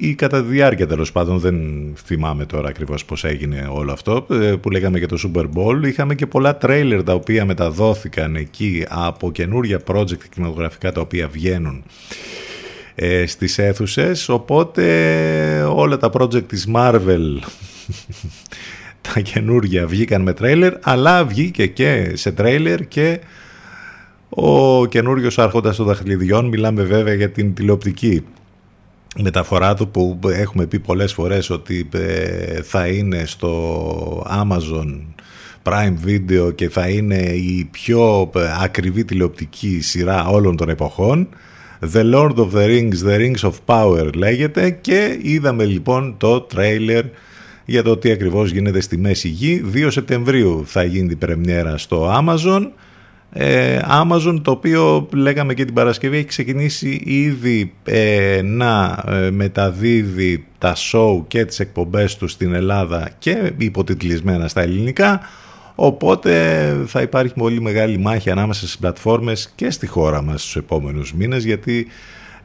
[0.03, 1.57] ή κατά τη διάρκεια τέλος πάντων, δεν
[2.05, 6.15] θυμάμαι τώρα ακριβώς πώς έγινε όλο αυτό, ε, που λέγαμε για το Super Bowl, είχαμε
[6.15, 11.83] και πολλά τρέιλερ τα οποία μεταδόθηκαν εκεί από καινούργια project κινηματογραφικά τα οποία βγαίνουν
[12.95, 14.85] ε, στις αίθουσες, οπότε
[15.75, 17.39] όλα τα project της Marvel
[19.15, 23.21] τα καινούργια βγήκαν με τρέιλερ, αλλά βγήκε και σε τρέιλερ και
[24.29, 28.25] ο καινούριος άρχοντας των δαχτυλιδιών, μιλάμε βέβαια για την τηλεοπτική
[29.17, 35.01] μεταφορά του που έχουμε πει πολλές φορές ότι ε, θα είναι στο Amazon
[35.63, 41.29] Prime Video και θα είναι η πιο ε, ακριβή τηλεοπτική σειρά όλων των εποχών
[41.93, 47.05] The Lord of the Rings, The Rings of Power λέγεται και είδαμε λοιπόν το τρέιλερ
[47.65, 49.65] για το τι ακριβώς γίνεται στη Μέση Γη.
[49.75, 52.63] 2 Σεπτεμβρίου θα γίνει την πρεμιέρα στο Amazon.
[52.63, 52.71] ε,
[54.03, 60.77] Amazon το οποίο λέγαμε και την Παρασκευή έχει ξεκινήσει ήδη ε, να ε, μεταδίδει τα
[60.77, 65.21] show και τις εκπομπές του στην Ελλάδα και υποτιτλισμένα στα ελληνικά.
[65.75, 66.33] Οπότε
[66.87, 71.45] θα υπάρχει πολύ μεγάλη μάχη ανάμεσα στις πλατφόρμες και στη χώρα μας στους επόμενους μήνες
[71.45, 71.87] γιατί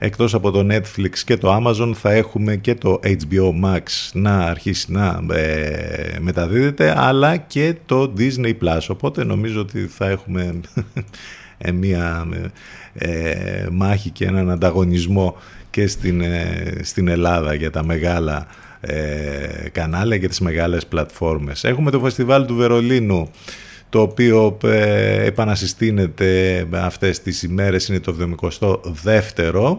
[0.06, 3.82] εκτός από το Netflix και το Amazon θα έχουμε και το HBO Max
[4.14, 10.60] να αρχίσει να ε, μεταδίδεται αλλά και το Disney Plus οπότε νομίζω ότι θα έχουμε
[11.58, 12.28] ε, μία
[12.94, 15.38] ε, μάχη και έναν ανταγωνισμό
[15.70, 16.24] και στην,
[16.82, 18.48] στην Ελλάδα για τα μεγάλα
[19.72, 21.64] κανάλια και τις μεγάλες πλατφόρμες.
[21.64, 23.30] Έχουμε το φεστιβάλ του Βερολίνου
[23.96, 28.16] το οποίο ε, επανασυστήνεται αυτές τις ημέρες, είναι το
[29.06, 29.78] 72ο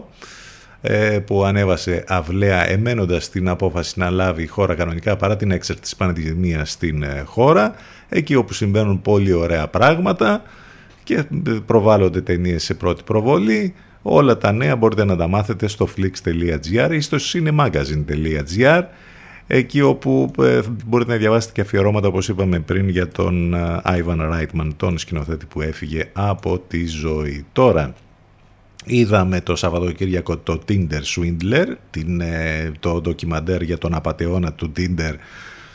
[0.81, 5.81] ε, που ανέβασε αυλαία εμένοντας την απόφαση να λάβει η χώρα κανονικά παρά την έξερτη
[5.81, 7.75] της πανεπιστημίας στην ε, χώρα,
[8.09, 10.41] εκεί όπου συμβαίνουν πολύ ωραία πράγματα
[11.03, 11.23] και
[11.65, 13.73] προβάλλονται ταινίες σε πρώτη προβολή.
[14.01, 18.83] Όλα τα νέα μπορείτε να τα μάθετε στο flix.gr ή στο cinemagazine.gr
[19.47, 24.25] εκεί όπου ε, μπορείτε να διαβάσετε και αφιερώματα όπως είπαμε πριν για τον Άιβαν ε,
[24.25, 27.45] Ράιτμαν, τον σκηνοθέτη που έφυγε από τη ζωή.
[27.51, 27.93] Τώρα,
[28.85, 35.13] είδαμε το Σαββατοκύριακο το Tinder Swindler, την, ε, το ντοκιμαντέρ για τον απατεώνα του Tinder,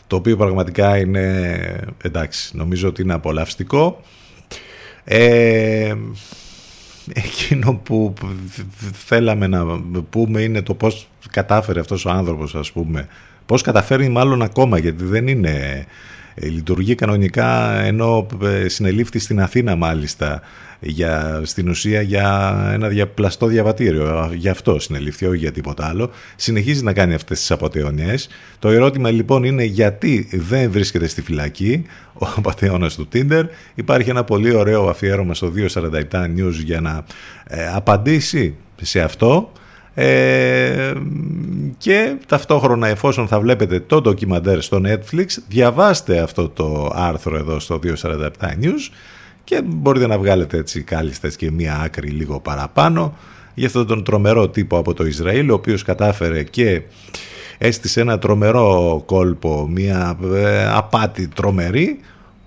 [0.06, 4.00] το οποίο πραγματικά είναι, εντάξει, νομίζω ότι είναι απολαυστικό.
[5.04, 5.94] Ε,
[7.12, 8.14] εκείνο που
[8.92, 9.80] θέλαμε να
[10.10, 13.08] πούμε είναι το πώς κατάφερε αυτός ο άνθρωπος ας πούμε
[13.52, 15.86] Πώς καταφέρνει μάλλον ακόμα γιατί δεν είναι...
[16.34, 20.40] Ε, λειτουργεί κανονικά ενώ ε, συνελήφθη στην Αθήνα μάλιστα
[20.80, 24.30] για, στην ουσία για ένα διαπλαστό διαβατήριο.
[24.34, 26.10] Γι' αυτό συνελήφθη, όχι για τίποτα άλλο.
[26.36, 28.28] Συνεχίζει να κάνει αυτές τις απαταιωνιές.
[28.58, 33.44] Το ερώτημα λοιπόν είναι γιατί δεν βρίσκεται στη φυλακή ο απαταιώνας του Tinder.
[33.74, 37.04] Υπάρχει ένα πολύ ωραίο αφιέρωμα στο 247 News για να
[37.46, 39.52] ε, απαντήσει σε αυτό
[39.94, 40.92] Ε,
[41.78, 47.78] και ταυτόχρονα εφόσον θα βλέπετε το ντοκιμαντέρ στο Netflix διαβάστε αυτό το άρθρο εδώ στο
[48.02, 48.90] 247 News
[49.44, 53.16] και μπορείτε να βγάλετε έτσι κάλλιστες και μία άκρη λίγο παραπάνω
[53.54, 56.82] για αυτόν τον τρομερό τύπο από το Ισραήλ ο οποίος κατάφερε και
[57.58, 62.00] έστησε ένα τρομερό κόλπο, μία ε, απάτη τρομερή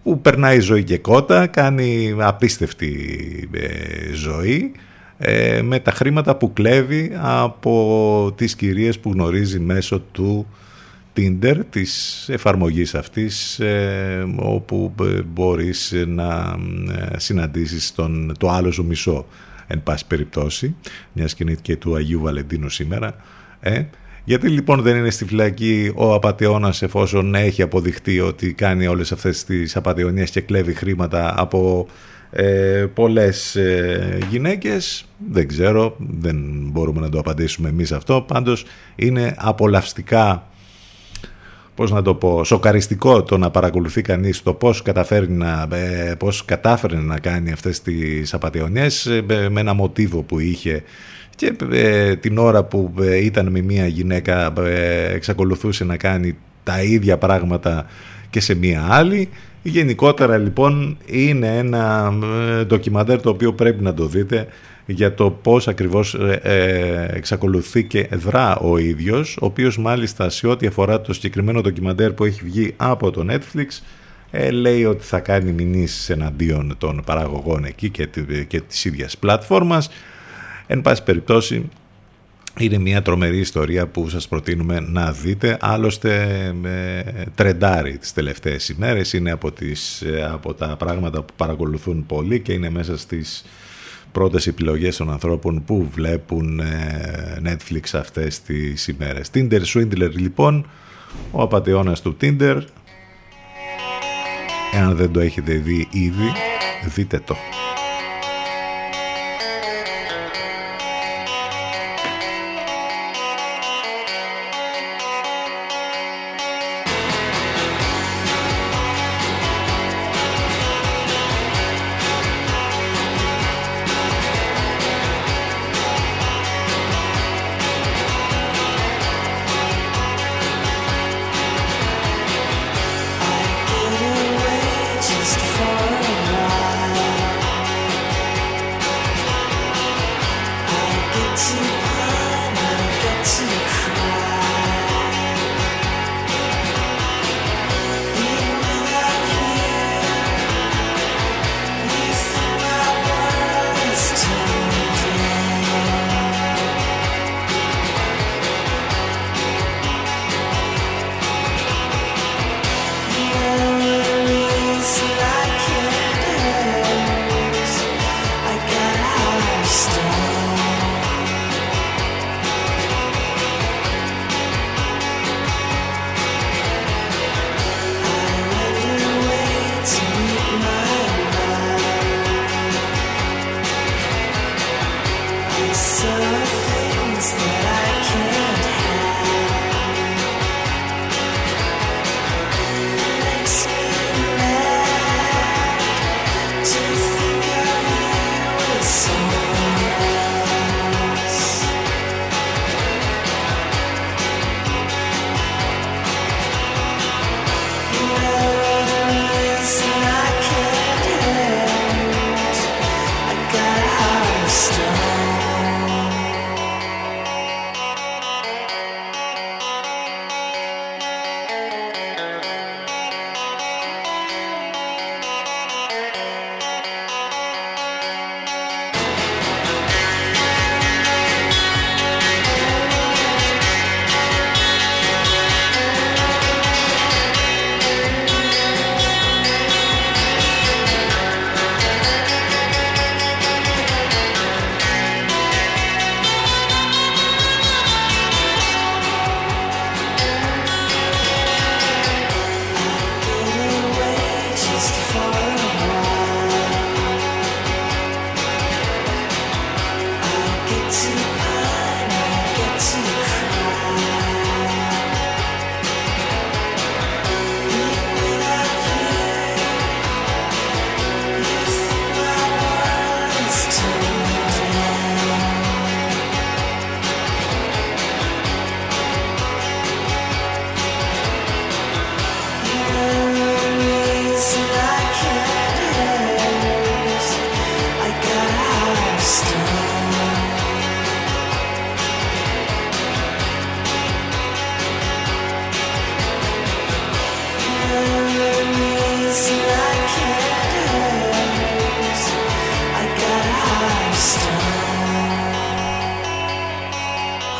[0.03, 4.71] που περνάει ζωή και κότα, κάνει απίστευτη ε, ζωή
[5.17, 10.47] ε, με τα χρήματα που κλέβει από τις κυρίες που γνωρίζει μέσω του
[11.17, 13.61] Tinder, της εφαρμογής αυτής
[14.35, 14.93] όπου
[15.25, 16.55] μπορείς να
[17.17, 19.25] συναντήσεις τον, το άλλο σου μισό
[19.67, 20.75] εν πάση περιπτώσει,
[21.13, 23.15] μια σκηνή και του Αγίου Βαλεντίνου σήμερα.
[23.59, 23.83] Ε,
[24.23, 29.43] γιατί λοιπόν δεν είναι στη φυλακή ο απαταιώνας εφόσον έχει αποδειχτεί ότι κάνει όλες αυτές
[29.43, 31.87] τις απαταιωνίες και κλέβει χρήματα από
[32.37, 36.37] ε, πολλές ε, γυναίκες δεν ξέρω, δεν
[36.71, 40.47] μπορούμε να το απαντήσουμε εμείς αυτό πάντως είναι απολαυστικά
[41.75, 46.45] πώς να το πω, σοκαριστικό το να παρακολουθεί κανείς το πώς, καταφέρει να, ε, πώς
[46.45, 50.83] κατάφερε να κάνει αυτές τις απαταιωνιές ε, με ένα μοτίβο που είχε
[51.35, 54.53] και ε, την ώρα που ήταν με μια γυναίκα
[55.13, 57.85] εξακολουθούσε να κάνει τα ίδια πράγματα
[58.29, 59.29] και σε μια άλλη.
[59.67, 62.13] Γενικότερα λοιπόν είναι ένα
[62.67, 64.47] ντοκιμαντέρ το οποίο πρέπει να το δείτε
[64.85, 70.47] για το πώς ακριβώς ε, ε, εξακολουθεί και δρά ο ίδιος, ο οποίος μάλιστα σε
[70.47, 73.81] ό,τι αφορά το συγκεκριμένο ντοκιμαντέρ που έχει βγει από το Netflix,
[74.31, 78.07] ε, λέει ότι θα κάνει μηνύσεις εναντίον των παραγωγών εκεί και,
[78.47, 79.89] και της ίδιας πλατφόρμας.
[80.67, 81.69] Εν πάση περιπτώσει,
[82.59, 85.57] είναι μια τρομερή ιστορία που σας προτείνουμε να δείτε.
[85.61, 87.03] Άλλωστε με
[87.35, 89.13] τρεντάρι τις τελευταίες ημέρες.
[89.13, 93.43] Είναι από, τις, από τα πράγματα που παρακολουθούν πολύ και είναι μέσα στις
[94.11, 99.29] πρώτες επιλογές των ανθρώπων που βλέπουν ε, Netflix αυτές τις ημέρες.
[99.33, 100.65] Tinder Swindler λοιπόν,
[101.31, 102.61] ο απαταιώνας του Tinder.
[104.73, 106.31] Εάν δεν το έχετε δει ήδη,
[106.95, 107.35] δείτε το.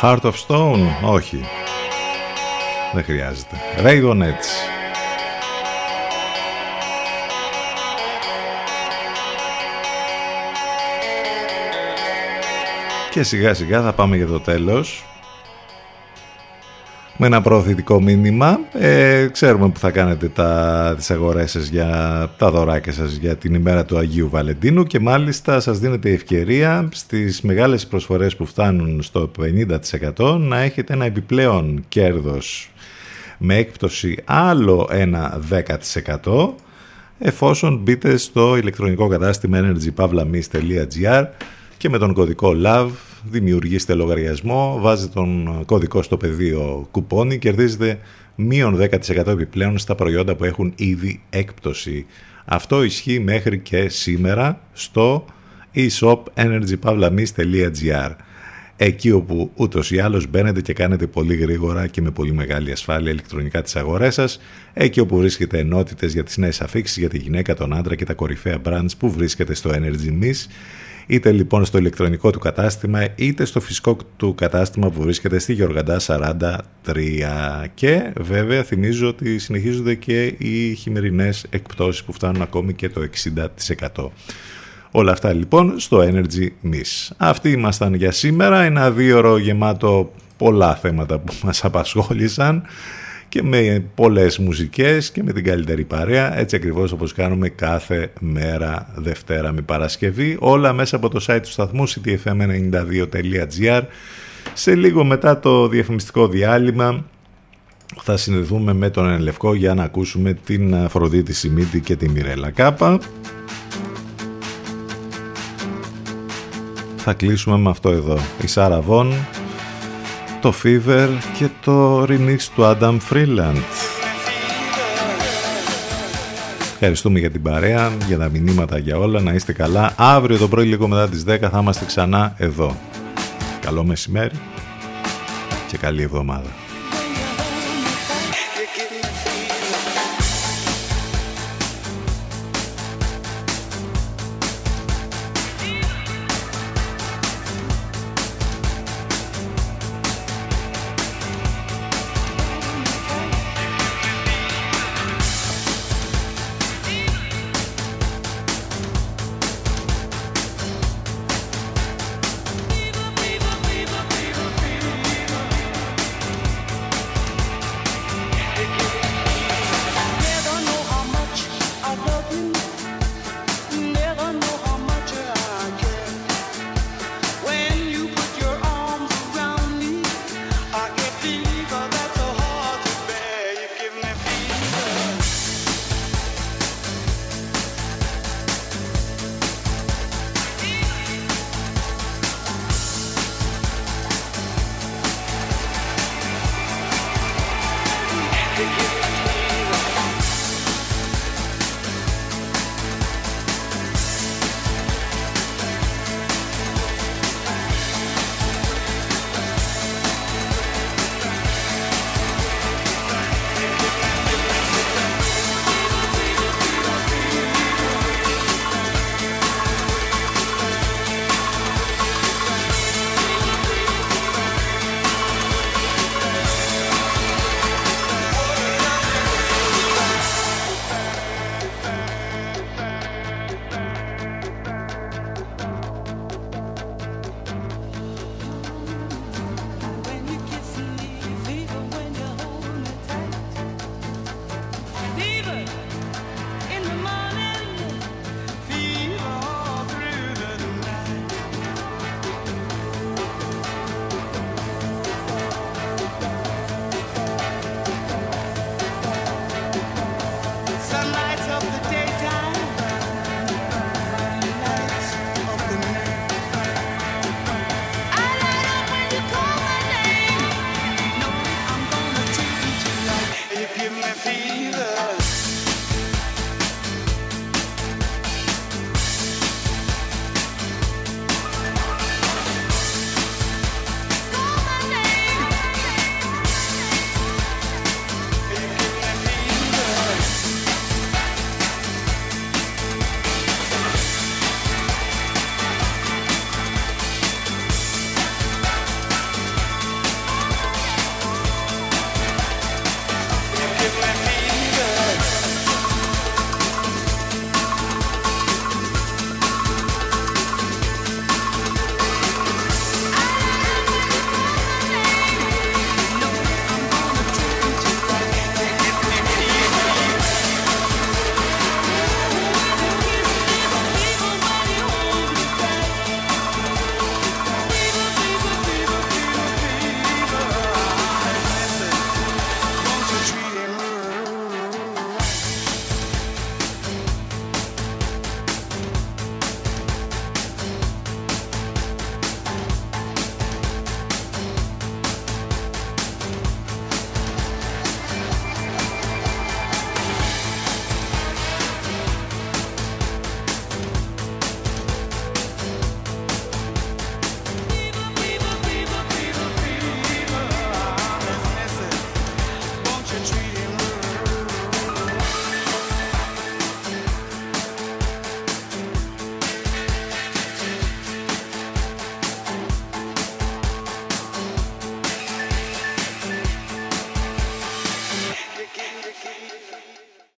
[0.02, 1.44] Heart of Stone, όχι.
[2.94, 3.56] Δεν χρειάζεται.
[3.82, 4.76] Radioheads.
[13.10, 15.04] Και σιγά σιγά θα πάμε για το τέλος
[17.18, 18.58] με ένα προωθητικό μήνυμα.
[18.72, 21.90] Ε, ξέρουμε που θα κάνετε τα, τις αγορές σας για
[22.38, 27.40] τα δωράκια σας για την ημέρα του Αγίου Βαλεντίνου και μάλιστα σας δίνετε ευκαιρία στις
[27.40, 29.30] μεγάλες προσφορές που φτάνουν στο
[30.16, 32.70] 50% να έχετε ένα επιπλέον κέρδος
[33.38, 35.40] με έκπτωση άλλο ένα
[36.24, 36.48] 10%
[37.18, 41.24] εφόσον μπείτε στο ηλεκτρονικό κατάστημα energypavlamis.gr
[41.76, 47.98] και με τον κωδικό LOVE δημιουργήστε λογαριασμό, βάζετε τον κωδικό στο πεδίο κουπόνι, κερδίζετε
[48.34, 52.06] μείον 10% επιπλέον στα προϊόντα που έχουν ήδη έκπτωση.
[52.44, 55.24] Αυτό ισχύει μέχρι και σήμερα στο
[55.74, 58.10] e-shop energypavlamis.gr
[58.76, 63.10] εκεί όπου ούτως ή άλλως μπαίνετε και κάνετε πολύ γρήγορα και με πολύ μεγάλη ασφάλεια
[63.10, 64.40] ηλεκτρονικά τις αγορές σας,
[64.72, 68.14] εκεί όπου βρίσκεται ενότητες για τις νέες αφήξεις για τη γυναίκα, τον άντρα και τα
[68.14, 70.46] κορυφαία brands που βρίσκεται στο Energy Miss,
[71.06, 76.00] είτε λοιπόν στο ηλεκτρονικό του κατάστημα είτε στο φυσικό του κατάστημα που βρίσκεται στη Γεωργαντά
[76.06, 76.56] 43
[77.74, 83.00] και βέβαια θυμίζω ότι συνεχίζονται και οι χειμερινές εκπτώσεις που φτάνουν ακόμη και το
[83.94, 84.08] 60%.
[84.90, 87.14] Όλα αυτά λοιπόν στο Energy Miss.
[87.16, 92.62] Αυτοί ήμασταν για σήμερα, ένα δύο γεμάτο πολλά θέματα που μας απασχόλησαν
[93.28, 98.92] και με πολλές μουσικές και με την καλύτερη παρέα, έτσι ακριβώς όπως κάνουμε κάθε μέρα
[98.96, 103.82] Δευτέρα με Παρασκευή, όλα μέσα από το site του σταθμού ctfm92.gr.
[104.54, 107.04] Σε λίγο μετά το διαφημιστικό διάλειμμα
[108.02, 112.98] θα συνδεθούμε με τον Ενλευκό για να ακούσουμε την Αφροδίτη Σιμίτη και τη Μιρέλα Κάπα.
[116.96, 118.18] Θα κλείσουμε με αυτό εδώ.
[118.42, 119.12] Η Σάρα Βον
[120.46, 121.08] το Fever
[121.38, 123.62] και το remix του Adam Freeland.
[126.72, 129.20] Ευχαριστούμε για την παρέα, για τα μηνύματα, για όλα.
[129.20, 129.92] Να είστε καλά.
[129.96, 132.76] Αύριο το πρωί λίγο μετά τις 10 θα είμαστε ξανά εδώ.
[133.60, 134.34] Καλό μεσημέρι
[135.68, 136.65] και καλή εβδομάδα.